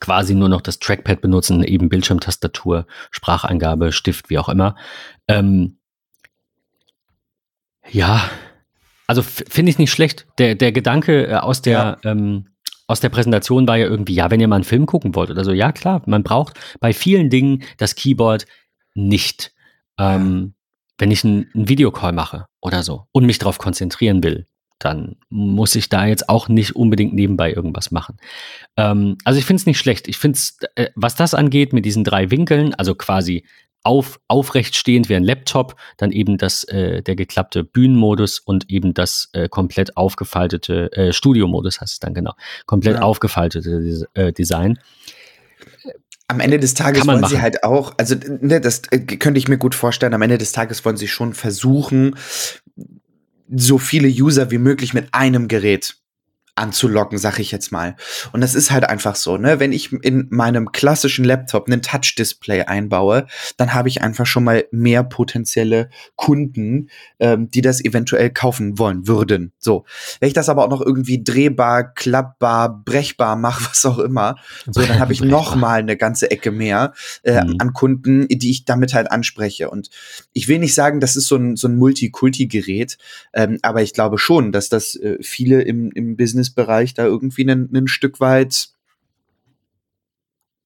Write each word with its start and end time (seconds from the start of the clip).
quasi 0.00 0.34
nur 0.34 0.48
noch 0.48 0.60
das 0.62 0.78
Trackpad 0.78 1.20
benutzen, 1.20 1.62
eben 1.62 1.88
Bildschirmtastatur, 1.88 2.86
Spracheingabe, 3.10 3.92
Stift, 3.92 4.30
wie 4.30 4.38
auch 4.38 4.48
immer. 4.48 4.76
Ähm, 5.28 5.76
ja, 7.90 8.30
also 9.06 9.22
finde 9.22 9.70
ich 9.70 9.78
nicht 9.78 9.90
schlecht. 9.92 10.26
Der, 10.38 10.54
der 10.54 10.72
Gedanke 10.72 11.26
äh, 11.26 11.34
aus 11.34 11.62
der, 11.62 11.98
ähm, 12.04 12.48
aus 12.86 13.00
der 13.00 13.08
Präsentation 13.08 13.66
war 13.68 13.76
ja 13.76 13.86
irgendwie, 13.86 14.14
ja, 14.14 14.30
wenn 14.30 14.40
ihr 14.40 14.48
mal 14.48 14.56
einen 14.56 14.64
Film 14.64 14.86
gucken 14.86 15.14
wollt 15.14 15.30
oder 15.30 15.44
so, 15.44 15.52
ja 15.52 15.72
klar, 15.72 16.02
man 16.06 16.22
braucht 16.22 16.58
bei 16.80 16.92
vielen 16.92 17.28
Dingen 17.28 17.62
das 17.76 17.94
Keyboard 17.94 18.46
nicht. 18.94 19.52
Ähm, 19.98 20.54
wenn 20.98 21.10
ich 21.10 21.24
einen 21.24 21.48
Videocall 21.54 22.12
mache 22.12 22.46
oder 22.60 22.82
so 22.82 23.06
und 23.12 23.26
mich 23.26 23.38
darauf 23.38 23.58
konzentrieren 23.58 24.22
will, 24.22 24.46
dann 24.78 25.16
muss 25.28 25.74
ich 25.74 25.88
da 25.88 26.06
jetzt 26.06 26.28
auch 26.28 26.48
nicht 26.48 26.74
unbedingt 26.74 27.14
nebenbei 27.14 27.52
irgendwas 27.52 27.90
machen. 27.90 28.16
Ähm, 28.76 29.16
also 29.24 29.38
ich 29.38 29.44
finde 29.44 29.60
es 29.60 29.66
nicht 29.66 29.78
schlecht. 29.78 30.08
Ich 30.08 30.18
finde 30.18 30.36
es, 30.36 30.58
äh, 30.74 30.90
was 30.94 31.14
das 31.14 31.34
angeht 31.34 31.72
mit 31.72 31.84
diesen 31.84 32.04
drei 32.04 32.30
Winkeln, 32.30 32.74
also 32.74 32.94
quasi 32.94 33.44
auf, 33.84 34.20
aufrecht 34.28 34.76
stehend 34.76 35.08
wie 35.08 35.16
ein 35.16 35.24
Laptop, 35.24 35.76
dann 35.96 36.12
eben 36.12 36.38
das, 36.38 36.64
äh, 36.64 37.02
der 37.02 37.16
geklappte 37.16 37.64
Bühnenmodus 37.64 38.38
und 38.38 38.70
eben 38.70 38.94
das 38.94 39.28
äh, 39.32 39.48
komplett 39.48 39.96
aufgefaltete 39.96 40.92
äh, 40.92 41.12
Studiomodus 41.12 41.80
heißt 41.80 41.94
es 41.94 41.98
dann 42.00 42.14
genau, 42.14 42.34
komplett 42.66 42.96
Ja. 42.96 43.02
aufgefaltete 43.02 44.06
äh, 44.14 44.32
Design. 44.32 44.78
Am 46.28 46.40
Ende 46.40 46.58
des 46.58 46.74
Tages 46.74 47.06
wollen 47.06 47.24
sie 47.24 47.34
machen. 47.34 47.42
halt 47.42 47.64
auch, 47.64 47.94
also 47.98 48.14
ne, 48.40 48.60
das 48.60 48.82
äh, 48.90 48.98
könnte 48.98 49.38
ich 49.38 49.48
mir 49.48 49.58
gut 49.58 49.74
vorstellen, 49.74 50.14
am 50.14 50.22
Ende 50.22 50.38
des 50.38 50.52
Tages 50.52 50.84
wollen 50.84 50.96
sie 50.96 51.08
schon 51.08 51.34
versuchen, 51.34 52.16
so 53.54 53.78
viele 53.78 54.08
User 54.08 54.50
wie 54.50 54.58
möglich 54.58 54.94
mit 54.94 55.08
einem 55.12 55.48
Gerät 55.48 56.01
anzulocken, 56.54 57.18
sag 57.18 57.38
ich 57.38 57.50
jetzt 57.50 57.72
mal. 57.72 57.96
Und 58.32 58.40
das 58.40 58.54
ist 58.54 58.70
halt 58.70 58.88
einfach 58.88 59.16
so, 59.16 59.36
ne? 59.36 59.60
Wenn 59.60 59.72
ich 59.72 59.92
in 59.92 60.26
meinem 60.30 60.72
klassischen 60.72 61.24
Laptop 61.24 61.66
einen 61.66 61.82
Touch-Display 61.82 62.62
einbaue, 62.62 63.26
dann 63.56 63.74
habe 63.74 63.88
ich 63.88 64.02
einfach 64.02 64.26
schon 64.26 64.44
mal 64.44 64.64
mehr 64.70 65.02
potenzielle 65.02 65.90
Kunden, 66.16 66.88
ähm, 67.20 67.50
die 67.50 67.60
das 67.60 67.84
eventuell 67.84 68.30
kaufen 68.30 68.78
wollen 68.78 69.06
würden. 69.06 69.52
So. 69.58 69.84
Wenn 70.20 70.28
ich 70.28 70.34
das 70.34 70.48
aber 70.48 70.64
auch 70.64 70.70
noch 70.70 70.80
irgendwie 70.82 71.22
drehbar, 71.22 71.92
klappbar, 71.94 72.82
brechbar 72.84 73.36
mache, 73.36 73.64
was 73.70 73.84
auch 73.84 73.98
immer, 73.98 74.36
so, 74.70 74.82
dann 74.82 74.98
habe 74.98 75.12
ich 75.12 75.22
noch 75.22 75.54
mal 75.54 75.80
eine 75.80 75.96
ganze 75.96 76.30
Ecke 76.30 76.50
mehr 76.50 76.92
äh, 77.22 77.42
Mhm. 77.44 77.56
an 77.58 77.72
Kunden, 77.72 78.28
die 78.28 78.50
ich 78.50 78.64
damit 78.64 78.94
halt 78.94 79.10
anspreche. 79.10 79.70
Und 79.70 79.90
ich 80.32 80.48
will 80.48 80.58
nicht 80.58 80.74
sagen, 80.74 81.00
das 81.00 81.16
ist 81.16 81.26
so 81.26 81.36
ein, 81.36 81.56
so 81.56 81.68
ein 81.68 81.76
Multikulti-Gerät, 81.76 82.98
ähm, 83.32 83.58
aber 83.62 83.82
ich 83.82 83.94
glaube 83.94 84.18
schon, 84.18 84.52
dass 84.52 84.68
das 84.68 84.94
äh, 84.96 85.18
viele 85.20 85.62
im, 85.62 85.90
im 85.92 86.16
Businessbereich 86.42 86.94
da 86.94 87.04
irgendwie 87.04 87.48
ein, 87.48 87.86
Stück 87.86 88.20
weit 88.20 88.68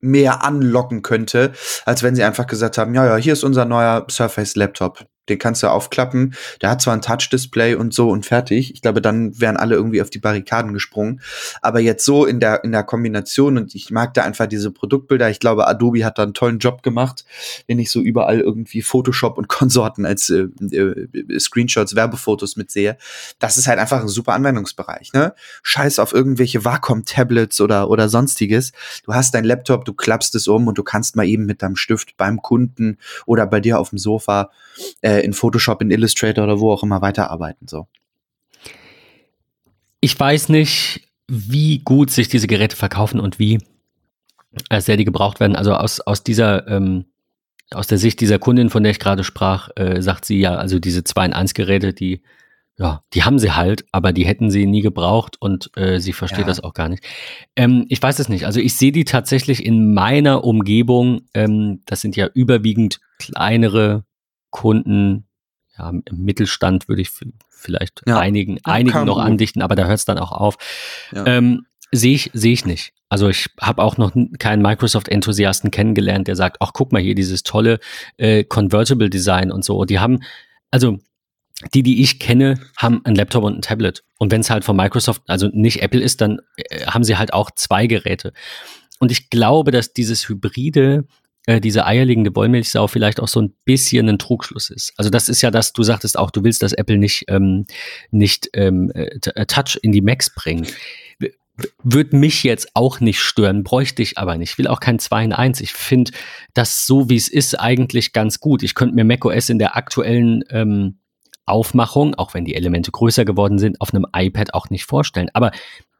mehr 0.00 0.44
anlocken 0.44 1.02
könnte, 1.02 1.52
als 1.84 2.02
wenn 2.02 2.14
sie 2.14 2.24
einfach 2.24 2.46
gesagt 2.46 2.78
haben, 2.78 2.94
ja, 2.94 3.06
ja, 3.06 3.16
hier 3.16 3.32
ist 3.32 3.44
unser 3.44 3.64
neuer 3.64 4.06
Surface 4.10 4.56
Laptop. 4.56 5.06
Den 5.28 5.38
kannst 5.38 5.62
du 5.62 5.68
aufklappen. 5.68 6.34
Der 6.62 6.70
hat 6.70 6.82
zwar 6.82 6.94
ein 6.94 7.02
Touch-Display 7.02 7.74
und 7.74 7.92
so 7.92 8.10
und 8.10 8.26
fertig. 8.26 8.72
Ich 8.74 8.82
glaube, 8.82 9.00
dann 9.00 9.40
wären 9.40 9.56
alle 9.56 9.74
irgendwie 9.74 10.02
auf 10.02 10.10
die 10.10 10.18
Barrikaden 10.18 10.72
gesprungen. 10.72 11.20
Aber 11.62 11.80
jetzt 11.80 12.04
so 12.04 12.24
in 12.24 12.40
der, 12.40 12.64
in 12.64 12.72
der 12.72 12.84
Kombination 12.84 13.56
und 13.58 13.74
ich 13.74 13.90
mag 13.90 14.14
da 14.14 14.22
einfach 14.22 14.46
diese 14.46 14.70
Produktbilder. 14.70 15.30
Ich 15.30 15.40
glaube, 15.40 15.66
Adobe 15.66 16.04
hat 16.04 16.18
da 16.18 16.22
einen 16.22 16.34
tollen 16.34 16.58
Job 16.58 16.82
gemacht, 16.82 17.24
wenn 17.66 17.78
ich 17.78 17.90
so 17.90 18.00
überall 18.00 18.40
irgendwie 18.40 18.82
Photoshop 18.82 19.38
und 19.38 19.48
Konsorten 19.56 20.06
als 20.06 20.30
äh, 20.30 20.48
äh, 20.70 21.38
Screenshots, 21.38 21.96
Werbefotos 21.96 22.56
mitsehe. 22.56 22.96
Das 23.38 23.58
ist 23.58 23.66
halt 23.66 23.78
einfach 23.78 24.00
ein 24.00 24.08
super 24.08 24.34
Anwendungsbereich, 24.34 25.12
ne? 25.12 25.34
Scheiß 25.62 25.98
auf 25.98 26.12
irgendwelche 26.12 26.64
Wacom-Tablets 26.64 27.60
oder, 27.60 27.90
oder 27.90 28.08
sonstiges. 28.08 28.72
Du 29.04 29.14
hast 29.14 29.34
dein 29.34 29.44
Laptop, 29.44 29.84
du 29.84 29.94
klappst 29.94 30.34
es 30.34 30.48
um 30.48 30.68
und 30.68 30.78
du 30.78 30.82
kannst 30.82 31.16
mal 31.16 31.26
eben 31.26 31.46
mit 31.46 31.62
deinem 31.62 31.76
Stift 31.76 32.16
beim 32.16 32.42
Kunden 32.42 32.98
oder 33.24 33.46
bei 33.46 33.60
dir 33.60 33.78
auf 33.78 33.90
dem 33.90 33.98
Sofa 33.98 34.50
äh, 35.02 35.15
in 35.24 35.32
Photoshop, 35.32 35.82
in 35.82 35.90
Illustrator 35.90 36.44
oder 36.44 36.60
wo 36.60 36.72
auch 36.72 36.82
immer 36.82 37.02
weiterarbeiten, 37.02 37.66
so. 37.68 37.86
ich 40.00 40.18
weiß 40.18 40.48
nicht, 40.50 41.06
wie 41.28 41.78
gut 41.78 42.10
sich 42.10 42.28
diese 42.28 42.46
Geräte 42.46 42.76
verkaufen 42.76 43.20
und 43.20 43.38
wie 43.38 43.58
äh, 44.70 44.80
sehr 44.80 44.96
die 44.96 45.04
gebraucht 45.04 45.40
werden. 45.40 45.56
Also 45.56 45.74
aus, 45.74 46.00
aus 46.00 46.22
dieser, 46.22 46.66
ähm, 46.68 47.06
aus 47.72 47.86
der 47.86 47.98
Sicht 47.98 48.20
dieser 48.20 48.38
Kundin, 48.38 48.70
von 48.70 48.82
der 48.82 48.92
ich 48.92 49.00
gerade 49.00 49.24
sprach, 49.24 49.70
äh, 49.76 50.00
sagt 50.00 50.24
sie 50.24 50.38
ja, 50.38 50.54
also 50.54 50.78
diese 50.78 51.04
2 51.04 51.26
in 51.26 51.32
1 51.32 51.54
Geräte, 51.54 51.92
die, 51.92 52.22
ja, 52.78 53.02
die 53.12 53.24
haben 53.24 53.38
sie 53.38 53.52
halt, 53.52 53.84
aber 53.90 54.12
die 54.12 54.26
hätten 54.26 54.50
sie 54.50 54.66
nie 54.66 54.82
gebraucht 54.82 55.36
und 55.40 55.70
äh, 55.76 55.98
sie 55.98 56.12
versteht 56.12 56.40
ja. 56.40 56.46
das 56.46 56.60
auch 56.60 56.74
gar 56.74 56.88
nicht. 56.88 57.02
Ähm, 57.56 57.86
ich 57.88 58.02
weiß 58.02 58.18
es 58.18 58.28
nicht. 58.28 58.46
Also 58.46 58.60
ich 58.60 58.74
sehe 58.74 58.92
die 58.92 59.04
tatsächlich 59.04 59.64
in 59.64 59.94
meiner 59.94 60.44
Umgebung. 60.44 61.22
Ähm, 61.34 61.80
das 61.86 62.00
sind 62.00 62.16
ja 62.16 62.28
überwiegend 62.32 63.00
kleinere 63.18 64.04
Kunden. 64.50 65.26
Ja, 65.78 65.90
im 65.90 66.04
Mittelstand 66.10 66.88
würde 66.88 67.02
ich 67.02 67.10
vielleicht 67.50 68.02
ja. 68.06 68.18
einigen, 68.18 68.58
einigen 68.64 69.04
noch 69.04 69.18
andichten, 69.18 69.60
aber 69.60 69.76
da 69.76 69.84
hört 69.84 69.98
es 69.98 70.04
dann 70.06 70.18
auch 70.18 70.32
auf. 70.32 70.56
Ja. 71.12 71.26
Ähm, 71.26 71.66
sehe 71.92 72.14
ich, 72.14 72.30
sehe 72.32 72.52
ich 72.52 72.64
nicht. 72.64 72.92
Also 73.08 73.28
ich 73.28 73.48
habe 73.60 73.82
auch 73.82 73.98
noch 73.98 74.12
keinen 74.38 74.62
Microsoft-Enthusiasten 74.62 75.70
kennengelernt, 75.70 76.28
der 76.28 76.36
sagt, 76.36 76.56
ach 76.60 76.72
guck 76.72 76.92
mal 76.92 77.02
hier 77.02 77.14
dieses 77.14 77.42
tolle 77.42 77.78
äh, 78.16 78.42
Convertible 78.44 79.10
Design 79.10 79.52
und 79.52 79.64
so. 79.64 79.84
Die 79.84 80.00
haben, 80.00 80.20
also 80.70 80.98
die, 81.72 81.82
die 81.82 82.02
ich 82.02 82.18
kenne, 82.18 82.58
haben 82.76 83.02
ein 83.04 83.14
Laptop 83.14 83.44
und 83.44 83.54
ein 83.54 83.62
Tablet. 83.62 84.02
Und 84.18 84.32
wenn 84.32 84.40
es 84.40 84.50
halt 84.50 84.64
von 84.64 84.76
Microsoft, 84.76 85.22
also 85.26 85.48
nicht 85.52 85.82
Apple 85.82 86.00
ist, 86.00 86.20
dann 86.20 86.40
äh, 86.56 86.86
haben 86.86 87.04
sie 87.04 87.16
halt 87.16 87.32
auch 87.32 87.50
zwei 87.50 87.86
Geräte. 87.86 88.32
Und 88.98 89.12
ich 89.12 89.30
glaube, 89.30 89.70
dass 89.70 89.92
dieses 89.92 90.28
Hybride 90.28 91.04
äh, 91.46 91.60
diese 91.60 91.86
eierlegende 91.86 92.34
Wollmilchsau 92.34 92.88
vielleicht 92.88 93.20
auch 93.20 93.28
so 93.28 93.40
ein 93.40 93.54
bisschen 93.64 94.08
ein 94.08 94.18
Trugschluss 94.18 94.68
ist. 94.68 94.92
Also 94.96 95.10
das 95.10 95.28
ist 95.28 95.42
ja 95.42 95.50
das, 95.50 95.72
du 95.72 95.84
sagtest 95.84 96.18
auch, 96.18 96.30
du 96.32 96.42
willst, 96.42 96.62
dass 96.62 96.72
Apple 96.72 96.98
nicht, 96.98 97.24
ähm, 97.28 97.66
nicht 98.10 98.50
ähm, 98.52 98.90
äh, 98.94 99.18
äh 99.34 99.46
Touch 99.46 99.78
in 99.80 99.92
die 99.92 100.02
Macs 100.02 100.34
bringt. 100.34 100.74
Würde 101.82 102.16
mich 102.16 102.42
jetzt 102.42 102.68
auch 102.74 103.00
nicht 103.00 103.20
stören, 103.20 103.62
bräuchte 103.62 104.02
ich 104.02 104.18
aber 104.18 104.36
nicht. 104.36 104.50
Ich 104.50 104.58
will 104.58 104.66
auch 104.66 104.80
kein 104.80 104.98
2 104.98 105.24
in 105.24 105.32
1. 105.32 105.60
Ich 105.62 105.72
finde 105.72 106.10
das 106.52 106.84
so, 106.84 107.08
wie 107.08 107.16
es 107.16 107.28
ist, 107.28 107.58
eigentlich 107.58 108.12
ganz 108.12 108.40
gut. 108.40 108.62
Ich 108.62 108.74
könnte 108.74 108.94
mir 108.94 109.04
macOS 109.04 109.48
in 109.48 109.58
der 109.58 109.74
aktuellen 109.74 110.44
ähm, 110.50 110.98
Aufmachung, 111.46 112.14
auch 112.16 112.34
wenn 112.34 112.44
die 112.44 112.56
Elemente 112.56 112.90
größer 112.90 113.24
geworden 113.24 113.58
sind, 113.58 113.80
auf 113.80 113.94
einem 113.94 114.04
iPad 114.14 114.52
auch 114.52 114.68
nicht 114.68 114.84
vorstellen. 114.84 115.30
Aber 115.32 115.50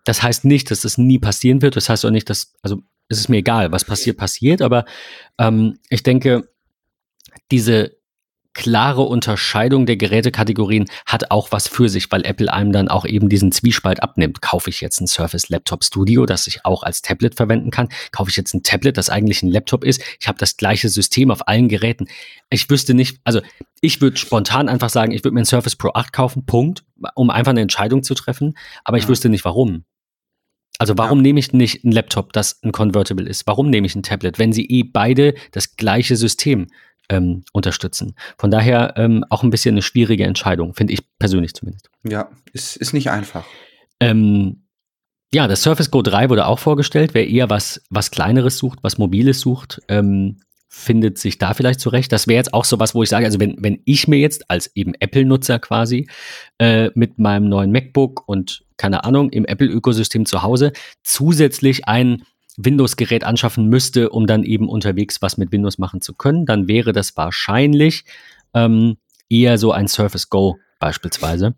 das 0.05 0.23
heißt 0.23 0.45
nicht, 0.45 0.71
dass 0.71 0.83
das 0.83 0.99
nie 0.99 1.19
passieren 1.19 1.63
wird. 1.63 1.77
Das 1.77 1.89
heißt 1.89 2.05
auch 2.05 2.11
nicht, 2.11 2.29
dass, 2.29 2.53
also 2.63 2.83
es 3.09 3.19
ist 3.19 3.29
mir 3.29 3.39
egal, 3.39 3.73
was 3.73 3.85
passiert, 3.85 4.17
passiert, 4.17 4.63
aber 4.63 4.85
ähm, 5.39 5.79
ich 5.89 6.03
denke, 6.03 6.49
diese 7.51 7.97
klare 8.57 9.03
Unterscheidung 9.03 9.85
der 9.85 9.99
Gerätekategorien 9.99 10.87
hat 11.05 11.31
auch 11.31 11.53
was 11.53 11.69
für 11.69 11.91
sich, 11.91 12.11
weil 12.11 12.25
Apple 12.25 12.51
einem 12.51 12.73
dann 12.73 12.89
auch 12.89 13.05
eben 13.05 13.29
diesen 13.29 13.53
Zwiespalt 13.53 14.03
abnimmt. 14.03 14.41
Kaufe 14.41 14.71
ich 14.71 14.81
jetzt 14.81 14.99
ein 15.01 15.07
Surface 15.07 15.51
Laptop 15.51 15.85
Studio, 15.85 16.25
das 16.25 16.47
ich 16.47 16.65
auch 16.65 16.83
als 16.83 17.03
Tablet 17.03 17.35
verwenden 17.35 17.71
kann? 17.71 17.91
Kaufe 18.13 18.31
ich 18.31 18.37
jetzt 18.37 18.55
ein 18.55 18.63
Tablet, 18.63 18.97
das 18.97 19.11
eigentlich 19.11 19.43
ein 19.43 19.51
Laptop 19.51 19.85
ist? 19.85 20.03
Ich 20.19 20.27
habe 20.27 20.39
das 20.39 20.57
gleiche 20.57 20.89
System 20.89 21.31
auf 21.31 21.47
allen 21.47 21.69
Geräten. 21.69 22.07
Ich 22.49 22.69
wüsste 22.71 22.95
nicht, 22.95 23.21
also 23.25 23.43
ich 23.83 24.01
würde 24.01 24.17
spontan 24.17 24.71
einfach 24.71 24.91
sagen, 24.91 25.13
ich 25.13 25.23
würde 25.23 25.35
mir 25.35 25.43
ein 25.43 25.47
Surface 25.47 25.77
Pro 25.77 25.91
8 25.93 26.15
kaufen, 26.15 26.47
Punkt, 26.47 26.83
um 27.15 27.29
einfach 27.29 27.51
eine 27.51 27.61
Entscheidung 27.61 28.03
zu 28.03 28.15
treffen, 28.15 28.57
aber 28.85 28.97
ich 28.97 29.05
ja. 29.05 29.11
wüsste 29.11 29.29
nicht 29.29 29.45
warum. 29.45 29.85
Also 30.79 30.95
warum 30.97 31.19
ja. 31.19 31.23
nehme 31.23 31.41
ich 31.41 31.53
nicht 31.53 31.85
ein 31.85 31.93
Laptop, 31.93 32.33
das 32.33 32.61
ein 32.63 32.73
Convertible 32.73 33.27
ist? 33.27 33.47
Warum 33.47 33.71
nehme 33.71 33.87
ich 33.87 33.95
ein 33.95 34.03
Tablet, 34.03 34.39
wenn 34.39 34.53
sie 34.53 34.67
eh 34.67 34.83
beide 34.83 35.35
das 35.53 35.77
gleiche 35.77 36.17
System 36.17 36.67
ähm, 37.09 37.45
unterstützen? 37.53 38.15
Von 38.39 38.51
daher 38.51 38.95
ähm, 38.97 39.25
auch 39.31 39.43
ein 39.43 39.51
bisschen 39.51 39.75
eine 39.75 39.83
schwierige 39.83 40.25
Entscheidung, 40.25 40.75
finde 40.75 40.93
ich 40.93 41.01
persönlich 41.19 41.55
zumindest. 41.55 41.89
Ja, 42.05 42.31
ist, 42.53 42.77
ist 42.77 42.93
nicht 42.93 43.11
einfach. 43.11 43.45
Ähm, 44.01 44.67
ja, 45.33 45.49
das 45.49 45.63
Surface 45.63 45.91
Go 45.91 46.03
3 46.03 46.31
wurde 46.31 46.47
auch 46.47 46.59
vorgestellt. 46.59 47.15
Wer 47.15 47.29
eher 47.29 47.51
was, 47.51 47.83
was 47.91 48.11
Kleineres 48.11 48.59
sucht, 48.59 48.79
was 48.83 48.99
Mobiles 48.99 49.41
sucht, 49.41 49.81
ähm, 49.89 50.41
findet 50.69 51.19
sich 51.19 51.39
da 51.39 51.55
vielleicht 51.55 51.81
zurecht. 51.81 52.13
Das 52.13 52.27
wäre 52.27 52.37
jetzt 52.37 52.53
auch 52.53 52.65
so 52.65 52.79
was, 52.79 52.95
wo 52.95 53.03
ich 53.03 53.09
sage, 53.09 53.25
also 53.25 53.41
wenn, 53.41 53.57
wenn 53.61 53.81
ich 53.87 54.09
mir 54.09 54.19
jetzt 54.19 54.51
als 54.51 54.75
eben 54.77 54.95
Apple-Nutzer 54.95 55.59
quasi 55.59 56.09
äh, 56.59 56.91
mit 56.95 57.19
meinem 57.19 57.49
neuen 57.49 57.73
MacBook 57.73 58.29
und 58.29 58.66
keine 58.77 59.05
Ahnung, 59.05 59.31
im 59.31 59.45
Apple-Ökosystem 59.45 60.27
zu 60.27 60.43
Hause 60.43 60.73
zusätzlich 61.03 61.87
ein 61.89 62.23
Windows-Gerät 62.57 63.25
anschaffen 63.25 63.69
müsste, 63.69 64.11
um 64.11 64.27
dann 64.27 64.43
eben 64.43 64.69
unterwegs 64.69 65.21
was 65.21 65.37
mit 65.37 65.53
Windows 65.53 65.79
machen 65.79 66.01
zu 66.01 66.15
können, 66.15 66.47
dann 66.47 66.69
wäre 66.69 66.93
das 66.93 67.17
wahrscheinlich 67.17 68.05
ähm, 68.55 68.97
eher 69.29 69.59
so 69.59 69.73
ein 69.73 69.89
Surface 69.89 70.31
Go 70.31 70.57
beispielsweise. 70.79 71.55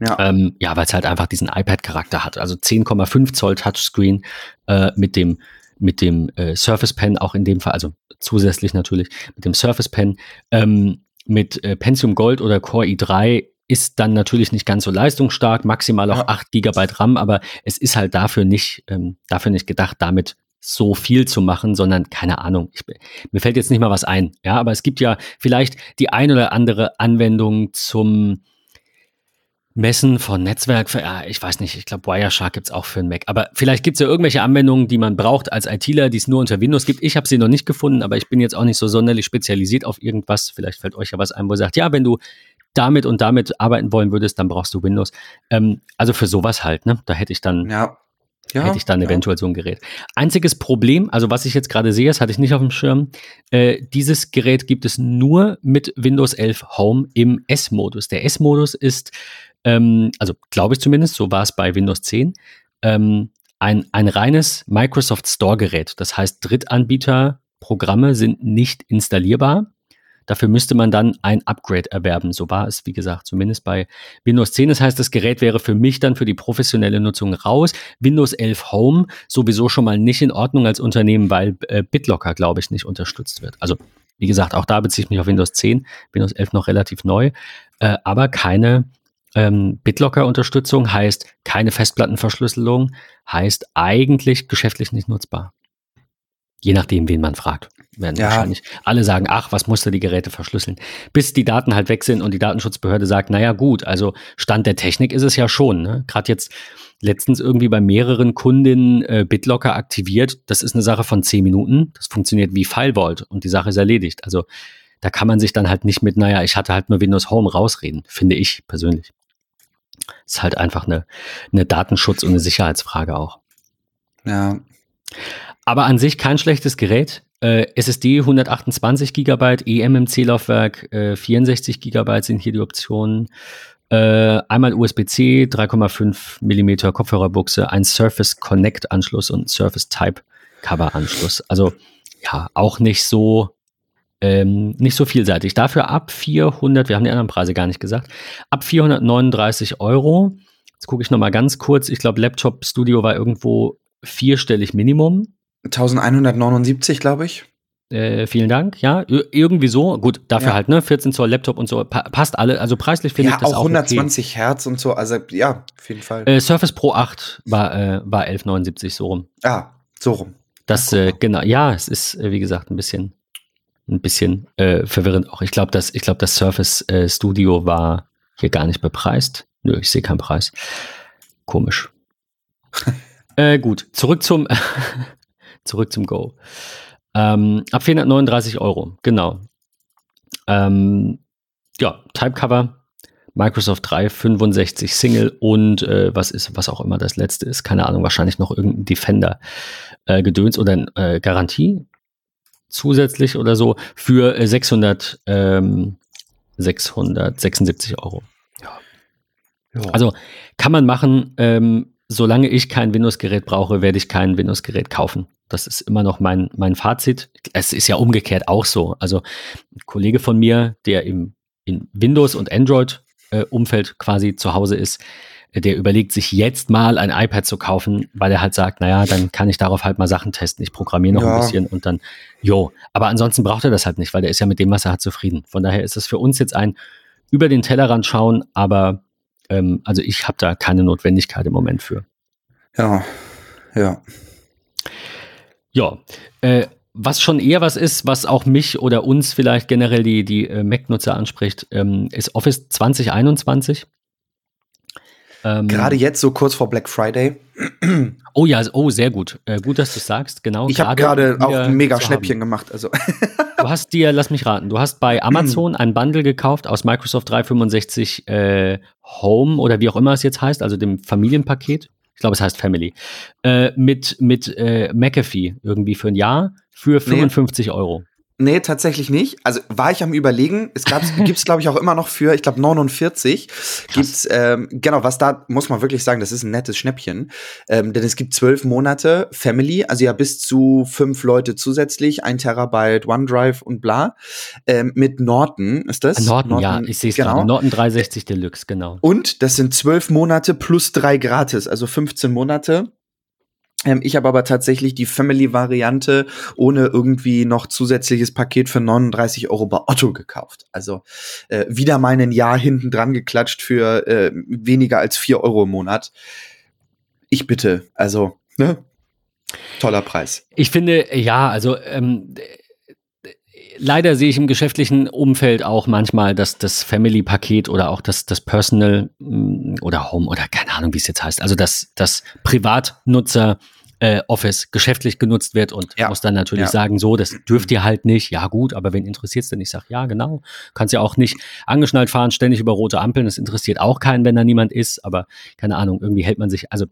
Ja, 0.00 0.16
ähm, 0.18 0.56
ja 0.60 0.76
weil 0.76 0.84
es 0.84 0.94
halt 0.94 1.06
einfach 1.06 1.26
diesen 1.26 1.48
iPad-Charakter 1.48 2.24
hat. 2.24 2.38
Also 2.38 2.54
10,5 2.54 3.32
Zoll 3.32 3.54
Touchscreen 3.54 4.24
äh, 4.66 4.90
mit 4.96 5.16
dem 5.16 5.38
mit 5.78 6.00
dem 6.00 6.30
äh, 6.36 6.56
Surface 6.56 6.94
Pen 6.94 7.18
auch 7.18 7.34
in 7.34 7.44
dem 7.44 7.60
Fall, 7.60 7.74
also 7.74 7.92
zusätzlich 8.18 8.72
natürlich 8.72 9.10
mit 9.34 9.44
dem 9.44 9.52
Surface 9.52 9.90
Pen, 9.90 10.16
ähm, 10.50 11.04
mit 11.26 11.62
äh, 11.64 11.76
Pentium 11.76 12.14
Gold 12.14 12.40
oder 12.40 12.60
Core 12.60 12.86
i3 12.86 13.46
ist 13.68 13.98
dann 13.98 14.12
natürlich 14.12 14.52
nicht 14.52 14.66
ganz 14.66 14.84
so 14.84 14.90
leistungsstark, 14.90 15.64
maximal 15.64 16.10
auch 16.10 16.18
ja. 16.18 16.28
8 16.28 16.52
GB 16.52 16.86
RAM, 16.94 17.16
aber 17.16 17.40
es 17.64 17.78
ist 17.78 17.96
halt 17.96 18.14
dafür 18.14 18.44
nicht, 18.44 18.84
ähm, 18.88 19.16
dafür 19.28 19.50
nicht 19.50 19.66
gedacht, 19.66 19.96
damit 20.00 20.36
so 20.60 20.94
viel 20.94 21.26
zu 21.26 21.40
machen, 21.40 21.74
sondern 21.74 22.10
keine 22.10 22.38
Ahnung. 22.38 22.70
Ich, 22.72 22.82
mir 23.30 23.40
fällt 23.40 23.56
jetzt 23.56 23.70
nicht 23.70 23.80
mal 23.80 23.90
was 23.90 24.04
ein. 24.04 24.32
Ja, 24.44 24.56
aber 24.56 24.72
es 24.72 24.82
gibt 24.82 25.00
ja 25.00 25.16
vielleicht 25.38 25.76
die 25.98 26.10
ein 26.10 26.30
oder 26.32 26.52
andere 26.52 26.98
Anwendung 26.98 27.72
zum 27.72 28.42
Messen 29.76 30.18
von 30.18 30.42
Netzwerk, 30.42 30.88
für, 30.88 31.00
ja, 31.00 31.24
ich 31.26 31.40
weiß 31.40 31.60
nicht, 31.60 31.76
ich 31.76 31.84
glaube 31.84 32.06
Wireshark 32.06 32.54
gibt's 32.54 32.70
auch 32.70 32.86
für 32.86 33.00
einen 33.00 33.10
Mac. 33.10 33.24
Aber 33.26 33.50
vielleicht 33.52 33.84
gibt's 33.84 34.00
ja 34.00 34.06
irgendwelche 34.06 34.40
Anwendungen, 34.40 34.88
die 34.88 34.96
man 34.96 35.16
braucht 35.16 35.52
als 35.52 35.66
ITler, 35.66 36.08
die 36.08 36.16
es 36.16 36.28
nur 36.28 36.40
unter 36.40 36.62
Windows 36.62 36.86
gibt. 36.86 37.02
Ich 37.02 37.14
habe 37.14 37.28
sie 37.28 37.36
noch 37.36 37.48
nicht 37.48 37.66
gefunden, 37.66 38.02
aber 38.02 38.16
ich 38.16 38.30
bin 38.30 38.40
jetzt 38.40 38.54
auch 38.54 38.64
nicht 38.64 38.78
so 38.78 38.88
sonderlich 38.88 39.26
spezialisiert 39.26 39.84
auf 39.84 40.02
irgendwas. 40.02 40.48
Vielleicht 40.48 40.80
fällt 40.80 40.94
euch 40.94 41.10
ja 41.10 41.18
was 41.18 41.30
ein, 41.30 41.46
wo 41.48 41.52
ihr 41.52 41.58
sagt, 41.58 41.76
ja, 41.76 41.92
wenn 41.92 42.04
du 42.04 42.16
damit 42.78 43.06
und 43.06 43.20
damit 43.20 43.60
arbeiten 43.60 43.92
wollen 43.92 44.12
würdest, 44.12 44.38
dann 44.38 44.48
brauchst 44.48 44.74
du 44.74 44.82
Windows. 44.82 45.12
Ähm, 45.50 45.80
also 45.96 46.12
für 46.12 46.26
sowas 46.26 46.64
halt, 46.64 46.86
ne? 46.86 47.00
Da 47.06 47.14
hätte 47.14 47.32
ich 47.32 47.40
dann 47.40 47.68
ja. 47.68 47.98
Ja, 48.52 48.62
hätte 48.62 48.76
ich 48.76 48.84
dann 48.84 49.00
ja. 49.00 49.08
eventuell 49.08 49.36
so 49.36 49.44
ein 49.44 49.54
Gerät. 49.54 49.80
Einziges 50.14 50.56
Problem, 50.56 51.10
also 51.10 51.30
was 51.30 51.46
ich 51.46 51.54
jetzt 51.54 51.68
gerade 51.68 51.92
sehe, 51.92 52.06
das 52.06 52.20
hatte 52.20 52.30
ich 52.30 52.38
nicht 52.38 52.54
auf 52.54 52.60
dem 52.60 52.70
Schirm, 52.70 53.10
äh, 53.50 53.82
dieses 53.92 54.30
Gerät 54.30 54.68
gibt 54.68 54.84
es 54.84 54.98
nur 54.98 55.58
mit 55.62 55.92
Windows 55.96 56.32
11 56.32 56.64
Home 56.78 57.08
im 57.14 57.44
S-Modus. 57.48 58.06
Der 58.06 58.24
S-Modus 58.24 58.74
ist 58.74 59.10
ähm, 59.66 60.12
also 60.18 60.34
glaube 60.50 60.74
ich 60.74 60.80
zumindest, 60.80 61.16
so 61.16 61.30
war 61.30 61.42
es 61.42 61.54
bei 61.54 61.74
Windows 61.74 62.00
10, 62.00 62.32
ähm, 62.82 63.30
ein, 63.58 63.86
ein 63.92 64.08
reines 64.08 64.64
Microsoft 64.66 65.26
Store-Gerät. 65.26 65.94
Das 65.96 66.16
heißt, 66.16 66.38
Drittanbieter-Programme 66.48 68.14
sind 68.14 68.42
nicht 68.42 68.84
installierbar. 68.88 69.72
Dafür 70.26 70.48
müsste 70.48 70.74
man 70.74 70.90
dann 70.90 71.16
ein 71.22 71.46
Upgrade 71.46 71.90
erwerben. 71.90 72.32
So 72.32 72.50
war 72.50 72.66
es, 72.66 72.84
wie 72.84 72.92
gesagt, 72.92 73.26
zumindest 73.26 73.64
bei 73.64 73.86
Windows 74.24 74.52
10. 74.52 74.68
Das 74.68 74.80
heißt, 74.80 74.98
das 74.98 75.10
Gerät 75.10 75.40
wäre 75.40 75.60
für 75.60 75.74
mich 75.74 76.00
dann 76.00 76.16
für 76.16 76.24
die 76.24 76.34
professionelle 76.34 77.00
Nutzung 77.00 77.34
raus. 77.34 77.72
Windows 78.00 78.32
11 78.32 78.72
Home 78.72 79.06
sowieso 79.28 79.68
schon 79.68 79.84
mal 79.84 79.98
nicht 79.98 80.22
in 80.22 80.32
Ordnung 80.32 80.66
als 80.66 80.80
Unternehmen, 80.80 81.30
weil 81.30 81.56
äh, 81.68 81.82
BitLocker, 81.82 82.34
glaube 82.34 82.60
ich, 82.60 82.70
nicht 82.70 82.84
unterstützt 82.84 83.42
wird. 83.42 83.56
Also, 83.60 83.76
wie 84.18 84.26
gesagt, 84.26 84.54
auch 84.54 84.64
da 84.64 84.80
beziehe 84.80 85.04
ich 85.04 85.10
mich 85.10 85.20
auf 85.20 85.26
Windows 85.26 85.52
10, 85.52 85.86
Windows 86.12 86.32
11 86.32 86.52
noch 86.52 86.68
relativ 86.68 87.04
neu, 87.04 87.30
äh, 87.80 87.96
aber 88.04 88.28
keine 88.28 88.84
ähm, 89.34 89.78
BitLocker-Unterstützung 89.84 90.92
heißt 90.92 91.26
keine 91.44 91.70
Festplattenverschlüsselung, 91.70 92.92
heißt 93.30 93.66
eigentlich 93.74 94.48
geschäftlich 94.48 94.92
nicht 94.92 95.08
nutzbar. 95.08 95.52
Je 96.62 96.72
nachdem, 96.72 97.08
wen 97.08 97.20
man 97.20 97.34
fragt. 97.34 97.68
Werden 97.96 98.16
ja. 98.16 98.26
wahrscheinlich 98.26 98.62
alle 98.84 99.04
sagen, 99.04 99.26
ach, 99.28 99.52
was 99.52 99.66
musste 99.66 99.90
die 99.90 100.00
Geräte 100.00 100.30
verschlüsseln? 100.30 100.76
Bis 101.12 101.32
die 101.32 101.44
Daten 101.44 101.74
halt 101.74 101.88
weg 101.88 102.04
sind 102.04 102.22
und 102.22 102.32
die 102.34 102.38
Datenschutzbehörde 102.38 103.06
sagt, 103.06 103.30
naja 103.30 103.52
gut, 103.52 103.84
also 103.84 104.14
Stand 104.36 104.66
der 104.66 104.76
Technik 104.76 105.12
ist 105.12 105.22
es 105.22 105.36
ja 105.36 105.48
schon. 105.48 105.82
Ne? 105.82 106.04
Gerade 106.06 106.30
jetzt 106.30 106.52
letztens 107.00 107.40
irgendwie 107.40 107.68
bei 107.68 107.80
mehreren 107.80 108.34
Kundinnen 108.34 109.02
äh, 109.02 109.24
BitLocker 109.28 109.74
aktiviert. 109.74 110.38
Das 110.46 110.62
ist 110.62 110.74
eine 110.74 110.82
Sache 110.82 111.04
von 111.04 111.22
zehn 111.22 111.42
Minuten. 111.42 111.92
Das 111.94 112.06
funktioniert 112.06 112.54
wie 112.54 112.64
FileVault 112.64 113.22
und 113.22 113.44
die 113.44 113.48
Sache 113.48 113.70
ist 113.70 113.76
erledigt. 113.76 114.24
Also 114.24 114.44
da 115.00 115.10
kann 115.10 115.28
man 115.28 115.40
sich 115.40 115.52
dann 115.52 115.68
halt 115.68 115.84
nicht 115.84 116.02
mit, 116.02 116.16
naja, 116.16 116.42
ich 116.42 116.56
hatte 116.56 116.72
halt 116.72 116.88
nur 116.88 117.00
Windows 117.00 117.30
Home 117.30 117.50
rausreden, 117.50 118.04
finde 118.08 118.36
ich 118.36 118.66
persönlich. 118.66 119.12
Ist 120.26 120.42
halt 120.42 120.56
einfach 120.56 120.86
eine, 120.86 121.06
eine 121.52 121.64
Datenschutz- 121.64 122.22
und 122.22 122.30
eine 122.30 122.40
Sicherheitsfrage 122.40 123.16
auch. 123.16 123.40
Ja. 124.24 124.60
Aber 125.64 125.84
an 125.84 125.98
sich 125.98 126.18
kein 126.18 126.38
schlechtes 126.38 126.76
Gerät. 126.76 127.22
Äh, 127.40 127.66
SSD 127.74 128.20
128 128.20 129.12
GB, 129.12 129.56
eMMC-Laufwerk 129.66 130.92
äh, 130.92 131.16
64 131.16 131.80
GB 131.80 132.22
sind 132.22 132.40
hier 132.40 132.52
die 132.52 132.60
Optionen. 132.60 133.28
Äh, 133.88 134.40
einmal 134.48 134.74
USB-C, 134.74 135.44
3,5 135.44 136.38
mm 136.40 136.92
Kopfhörerbuchse, 136.92 137.70
ein 137.70 137.84
Surface 137.84 138.36
Connect 138.36 138.90
Anschluss 138.90 139.30
und 139.30 139.48
Surface 139.48 139.88
Type 139.88 140.22
Cover 140.62 140.94
Anschluss. 140.94 141.42
Also 141.48 141.72
ja, 142.22 142.48
auch 142.54 142.80
nicht 142.80 143.04
so 143.04 143.50
ähm, 144.20 144.70
nicht 144.78 144.96
so 144.96 145.04
vielseitig. 145.04 145.54
Dafür 145.54 145.90
ab 145.90 146.10
400, 146.10 146.88
wir 146.88 146.96
haben 146.96 147.04
die 147.04 147.10
anderen 147.10 147.28
Preise 147.28 147.52
gar 147.52 147.66
nicht 147.66 147.80
gesagt, 147.80 148.10
ab 148.50 148.64
439 148.64 149.80
Euro 149.80 150.36
Jetzt 150.76 150.86
gucke 150.86 151.02
ich 151.02 151.10
noch 151.10 151.18
mal 151.18 151.30
ganz 151.30 151.56
kurz. 151.58 151.88
Ich 151.88 151.98
glaube, 151.98 152.20
Laptop 152.20 152.64
Studio 152.64 153.02
war 153.02 153.16
irgendwo 153.16 153.78
vierstellig 154.04 154.74
Minimum. 154.74 155.34
1179, 155.66 157.00
glaube 157.00 157.26
ich. 157.26 157.44
Äh, 157.88 158.26
vielen 158.26 158.48
Dank. 158.48 158.82
Ja, 158.82 159.04
irgendwie 159.06 159.68
so. 159.68 159.96
Gut, 159.98 160.20
dafür 160.26 160.48
ja. 160.48 160.54
halt, 160.54 160.68
ne? 160.68 160.82
14 160.82 161.12
Zoll 161.12 161.30
Laptop 161.30 161.56
und 161.56 161.68
so. 161.68 161.84
Pa 161.84 162.02
passt 162.02 162.36
alle. 162.36 162.60
Also 162.60 162.76
preislich 162.76 163.12
finde 163.12 163.30
ja, 163.30 163.36
ich 163.36 163.40
das 163.40 163.52
auch. 163.52 163.58
auch 163.58 163.66
120 163.66 164.26
okay. 164.26 164.38
Hertz 164.38 164.66
und 164.66 164.80
so. 164.80 164.94
Also, 164.94 165.18
ja, 165.30 165.64
auf 165.78 165.88
jeden 165.88 166.02
Fall. 166.02 166.28
Äh, 166.28 166.40
Surface 166.40 166.72
Pro 166.72 166.92
8 166.92 167.42
war, 167.46 167.74
äh, 167.74 168.00
war 168.04 168.22
1179 168.22 168.94
so 168.94 169.06
rum. 169.06 169.28
Ah, 169.44 169.66
so 170.00 170.12
rum. 170.12 170.34
Das, 170.66 170.92
äh, 170.92 171.12
genau. 171.12 171.42
Ja, 171.42 171.72
es 171.72 171.86
ist, 171.86 172.16
äh, 172.16 172.32
wie 172.32 172.40
gesagt, 172.40 172.72
ein 172.72 172.76
bisschen, 172.76 173.12
ein 173.88 174.00
bisschen 174.00 174.48
äh, 174.56 174.84
verwirrend 174.84 175.30
auch. 175.30 175.42
Ich 175.42 175.52
glaube, 175.52 175.70
das, 175.70 175.94
ich 175.94 176.02
glaube, 176.02 176.18
das 176.18 176.34
Surface 176.34 176.84
Studio 177.06 177.66
war 177.66 178.10
hier 178.36 178.50
gar 178.50 178.66
nicht 178.66 178.80
bepreist. 178.80 179.46
Nö, 179.62 179.78
ich 179.78 179.90
sehe 179.90 180.02
keinen 180.02 180.18
Preis. 180.18 180.50
Komisch. 181.44 181.88
gut, 183.62 183.86
zurück 183.92 184.24
zum, 184.24 184.48
zurück 185.66 185.92
zum 185.92 186.06
Go. 186.06 186.34
Ähm, 187.14 187.64
ab 187.72 187.82
439 187.82 188.60
Euro, 188.60 188.96
genau. 189.02 189.40
Ähm, 190.46 191.18
ja, 191.80 192.02
Typecover, 192.14 192.86
Microsoft 193.34 193.90
365 193.90 194.94
Single 194.94 195.36
und 195.40 195.82
äh, 195.82 196.14
was 196.14 196.30
ist, 196.30 196.56
was 196.56 196.68
auch 196.68 196.80
immer 196.80 196.98
das 196.98 197.16
letzte 197.16 197.46
ist, 197.46 197.64
keine 197.64 197.86
Ahnung, 197.86 198.02
wahrscheinlich 198.02 198.38
noch 198.38 198.50
irgendein 198.50 198.84
Defender 198.86 199.40
äh, 200.06 200.22
Gedöns 200.22 200.58
oder 200.58 200.86
äh, 200.94 201.20
Garantie 201.20 201.86
zusätzlich 202.68 203.36
oder 203.36 203.56
so 203.56 203.76
für 203.94 204.46
600, 204.46 205.20
äh, 205.26 205.56
ähm, 205.58 205.96
676 206.56 207.98
Euro. 207.98 208.22
Ja. 208.62 208.78
ja. 209.74 209.90
Also 209.90 210.12
kann 210.56 210.72
man 210.72 210.86
machen, 210.86 211.34
ähm, 211.36 211.94
solange 212.08 212.48
ich 212.48 212.68
kein 212.68 212.94
Windows-Gerät 212.94 213.44
brauche, 213.46 213.82
werde 213.82 213.98
ich 213.98 214.08
kein 214.08 214.38
Windows-Gerät 214.38 214.90
kaufen. 214.90 215.26
Das 215.48 215.66
ist 215.66 215.82
immer 215.82 216.02
noch 216.02 216.20
mein, 216.20 216.50
mein 216.56 216.74
Fazit. 216.74 217.30
Es 217.52 217.72
ist 217.72 217.88
ja 217.88 217.96
umgekehrt 217.96 218.48
auch 218.48 218.64
so. 218.64 218.96
Also 218.98 219.22
ein 219.74 219.80
Kollege 219.86 220.18
von 220.18 220.38
mir, 220.38 220.76
der 220.86 221.04
im 221.04 221.36
in 221.66 221.88
Windows 221.92 222.34
und 222.34 222.50
Android-Umfeld 222.50 223.90
äh, 223.90 223.94
quasi 223.98 224.36
zu 224.36 224.54
Hause 224.54 224.76
ist, 224.76 225.02
äh, 225.52 225.60
der 225.60 225.76
überlegt 225.76 226.12
sich 226.12 226.32
jetzt 226.32 226.70
mal 226.70 226.96
ein 226.96 227.10
iPad 227.10 227.44
zu 227.44 227.58
kaufen, 227.58 228.08
weil 228.14 228.32
er 228.32 228.40
halt 228.40 228.54
sagt, 228.54 228.80
naja, 228.80 229.04
dann 229.04 229.30
kann 229.32 229.50
ich 229.50 229.58
darauf 229.58 229.84
halt 229.84 229.98
mal 229.98 230.06
Sachen 230.06 230.32
testen. 230.32 230.62
Ich 230.62 230.72
programmiere 230.72 231.14
noch 231.14 231.22
ja. 231.22 231.34
ein 231.34 231.40
bisschen 231.40 231.66
und 231.66 231.84
dann, 231.84 232.00
jo. 232.40 232.72
Aber 232.94 233.08
ansonsten 233.08 233.42
braucht 233.42 233.64
er 233.64 233.70
das 233.70 233.84
halt 233.84 233.98
nicht, 233.98 234.14
weil 234.14 234.22
der 234.22 234.30
ist 234.30 234.38
ja 234.38 234.46
mit 234.46 234.58
dem, 234.58 234.70
was 234.70 234.86
er 234.86 234.92
hat, 234.92 235.00
zufrieden. 235.02 235.44
Von 235.46 235.62
daher 235.62 235.82
ist 235.82 235.96
es 235.96 236.06
für 236.06 236.18
uns 236.18 236.38
jetzt 236.38 236.56
ein 236.56 236.78
über 237.32 237.48
den 237.48 237.62
Tellerrand 237.62 238.06
schauen, 238.06 238.44
aber 238.54 239.02
ähm, 239.50 239.80
also 239.84 240.00
ich 240.00 240.28
habe 240.28 240.36
da 240.38 240.54
keine 240.54 240.84
Notwendigkeit 240.84 241.44
im 241.44 241.52
Moment 241.52 241.82
für. 241.82 242.04
Ja, 242.78 243.04
ja. 243.74 244.00
Ja, 245.76 245.98
äh, 246.40 246.68
was 246.94 247.20
schon 247.20 247.38
eher 247.38 247.60
was 247.60 247.76
ist, 247.76 248.06
was 248.06 248.24
auch 248.24 248.46
mich 248.46 248.78
oder 248.78 249.04
uns 249.04 249.34
vielleicht 249.34 249.68
generell 249.68 250.02
die, 250.02 250.24
die 250.24 250.48
äh, 250.48 250.64
Mac-Nutzer 250.64 251.14
anspricht, 251.14 251.66
ähm, 251.70 252.08
ist 252.12 252.34
Office 252.34 252.70
2021. 252.70 253.86
Ähm, 255.44 255.68
Gerade 255.68 255.94
jetzt 255.94 256.18
so 256.22 256.30
kurz 256.30 256.54
vor 256.54 256.70
Black 256.70 256.88
Friday. 256.88 257.36
Oh 258.32 258.46
ja, 258.46 258.62
oh, 258.72 258.88
sehr 258.88 259.10
gut. 259.10 259.38
Äh, 259.44 259.60
gut, 259.60 259.78
dass 259.78 259.92
du 259.92 260.00
sagst, 260.00 260.42
genau. 260.42 260.66
Ich 260.70 260.80
habe 260.80 260.96
gerade 260.96 261.36
auch 261.40 261.52
ein 261.54 261.74
mega 261.74 262.00
Schnäppchen 262.00 262.40
gemacht. 262.40 262.72
Also. 262.72 262.88
du 263.58 263.68
hast 263.68 263.92
dir, 263.92 264.12
lass 264.12 264.30
mich 264.30 264.46
raten, 264.46 264.70
du 264.70 264.78
hast 264.78 264.98
bei 264.98 265.22
Amazon 265.22 265.76
ein 265.76 265.92
Bundle 265.92 266.22
gekauft 266.22 266.66
aus 266.66 266.84
Microsoft 266.84 267.28
365 267.28 268.26
äh, 268.28 268.78
Home 269.04 269.58
oder 269.58 269.78
wie 269.80 269.90
auch 269.90 269.96
immer 269.96 270.14
es 270.14 270.22
jetzt 270.22 270.40
heißt, 270.40 270.62
also 270.62 270.78
dem 270.78 271.00
Familienpaket 271.00 271.90
ich 272.16 272.20
glaube, 272.20 272.32
es 272.32 272.40
heißt 272.40 272.56
Family, 272.56 272.94
äh, 273.42 273.72
mit, 273.76 274.16
mit 274.20 274.48
äh, 274.56 274.90
McAfee 274.94 275.56
irgendwie 275.62 275.94
für 275.94 276.08
ein 276.08 276.14
Jahr 276.14 276.54
für 276.70 276.98
55 276.98 277.66
nee. 277.66 277.72
Euro. 277.72 278.04
Nee, 278.38 278.60
tatsächlich 278.60 279.08
nicht. 279.08 279.38
Also 279.44 279.60
war 279.68 279.90
ich 279.90 280.02
am 280.02 280.12
überlegen. 280.12 280.70
Es 280.74 280.84
gibt 281.16 281.38
es, 281.38 281.44
glaube 281.44 281.62
ich, 281.62 281.68
auch 281.68 281.76
immer 281.76 281.94
noch 281.94 282.08
für, 282.08 282.34
ich 282.34 282.42
glaube, 282.42 282.60
49 282.60 283.48
gibt's, 283.94 284.28
ähm, 284.30 284.68
genau, 284.70 285.02
was 285.02 285.16
da, 285.16 285.46
muss 285.48 285.70
man 285.70 285.80
wirklich 285.80 286.04
sagen, 286.04 286.20
das 286.20 286.32
ist 286.32 286.42
ein 286.42 286.50
nettes 286.50 286.76
Schnäppchen. 286.76 287.30
Ähm, 287.68 287.94
denn 287.94 288.04
es 288.04 288.14
gibt 288.14 288.34
zwölf 288.34 288.64
Monate 288.64 289.28
Family, 289.32 289.84
also 289.84 290.04
ja 290.04 290.12
bis 290.12 290.40
zu 290.40 290.86
fünf 290.90 291.22
Leute 291.22 291.54
zusätzlich, 291.54 292.24
ein 292.24 292.36
Terabyte 292.36 293.08
OneDrive 293.08 293.62
und 293.62 293.80
bla. 293.80 294.16
Ähm, 294.66 294.92
mit 294.94 295.18
Norton 295.18 295.88
ist 295.88 296.04
das? 296.04 296.20
Norton, 296.20 296.50
Norton 296.50 296.62
ja, 296.62 296.82
ich 296.86 296.98
sehe 296.98 297.10
es 297.10 297.16
genau. 297.16 297.34
gerade. 297.36 297.46
Norton 297.46 297.70
360 297.70 298.26
Deluxe, 298.26 298.64
genau. 298.66 298.98
Und 299.00 299.42
das 299.42 299.56
sind 299.56 299.72
zwölf 299.72 300.10
Monate 300.10 300.52
plus 300.52 300.92
drei 300.92 301.16
gratis, 301.16 301.66
also 301.66 301.86
15 301.86 302.30
Monate. 302.30 302.92
Ähm, 303.86 304.00
ich 304.02 304.16
habe 304.16 304.28
aber 304.28 304.44
tatsächlich 304.44 304.94
die 304.94 305.06
Family-Variante 305.06 306.26
ohne 306.56 306.86
irgendwie 306.86 307.44
noch 307.44 307.66
zusätzliches 307.66 308.34
Paket 308.34 308.68
für 308.68 308.80
39 308.80 309.48
Euro 309.48 309.66
bei 309.66 309.78
Otto 309.86 310.12
gekauft. 310.12 310.66
Also 310.72 311.02
äh, 311.48 311.64
wieder 311.68 311.98
mal 311.98 312.20
ein 312.20 312.32
Jahr 312.32 312.58
hinten 312.58 312.90
dran 312.90 313.14
geklatscht 313.14 313.62
für 313.62 314.06
äh, 314.06 314.32
weniger 314.48 314.98
als 314.98 315.16
4 315.16 315.42
Euro 315.42 315.62
im 315.62 315.70
Monat. 315.70 316.12
Ich 317.28 317.46
bitte, 317.46 317.86
also, 317.94 318.38
ne? 318.56 318.78
Toller 319.80 320.02
Preis. 320.02 320.46
Ich 320.56 320.70
finde, 320.70 321.16
ja, 321.16 321.48
also 321.48 321.76
ähm, 321.78 322.34
leider 323.78 324.16
sehe 324.16 324.28
ich 324.28 324.36
im 324.36 324.46
geschäftlichen 324.46 325.08
Umfeld 325.08 325.62
auch 325.62 325.86
manchmal, 325.86 326.34
dass 326.34 326.58
das 326.58 326.82
Family-Paket 326.82 327.68
oder 327.68 327.90
auch 327.90 328.00
das, 328.00 328.26
das 328.26 328.40
Personal 328.40 329.10
mm, 329.18 329.76
oder 329.82 330.12
Home 330.12 330.26
oder 330.26 330.48
keine 330.48 330.72
Ahnung, 330.72 330.94
wie 330.94 330.98
es 330.98 331.06
jetzt 331.06 331.22
heißt, 331.22 331.42
also 331.42 331.54
dass 331.54 331.92
das 331.94 332.22
Privatnutzer 332.42 333.58
äh, 333.98 334.20
Office 334.28 334.70
geschäftlich 334.70 335.18
genutzt 335.18 335.54
wird 335.54 335.72
und 335.72 335.94
ja. 335.96 336.08
muss 336.08 336.20
dann 336.20 336.34
natürlich 336.34 336.66
ja. 336.66 336.70
sagen, 336.70 336.98
so, 336.98 337.16
das 337.16 337.34
dürft 337.48 337.70
ihr 337.70 337.82
halt 337.82 338.04
nicht. 338.04 338.30
Ja 338.30 338.46
gut, 338.48 338.74
aber 338.74 338.92
wen 338.92 339.06
interessiert 339.06 339.44
es 339.44 339.48
denn? 339.48 339.60
Ich 339.60 339.70
sage, 339.70 339.86
ja 339.88 340.06
genau, 340.06 340.42
kannst 340.74 340.92
ja 340.92 341.00
auch 341.00 341.16
nicht 341.16 341.36
angeschnallt 341.66 342.10
fahren, 342.10 342.30
ständig 342.30 342.60
über 342.60 342.72
rote 342.72 343.00
Ampeln. 343.00 343.24
Das 343.24 343.38
interessiert 343.38 343.80
auch 343.80 344.00
keinen, 344.00 344.24
wenn 344.24 344.36
da 344.36 344.44
niemand 344.44 344.72
ist. 344.72 345.04
Aber 345.04 345.26
keine 345.56 345.76
Ahnung, 345.76 346.00
irgendwie 346.02 346.24
hält 346.24 346.38
man 346.38 346.50
sich, 346.50 346.70
also 346.72 346.86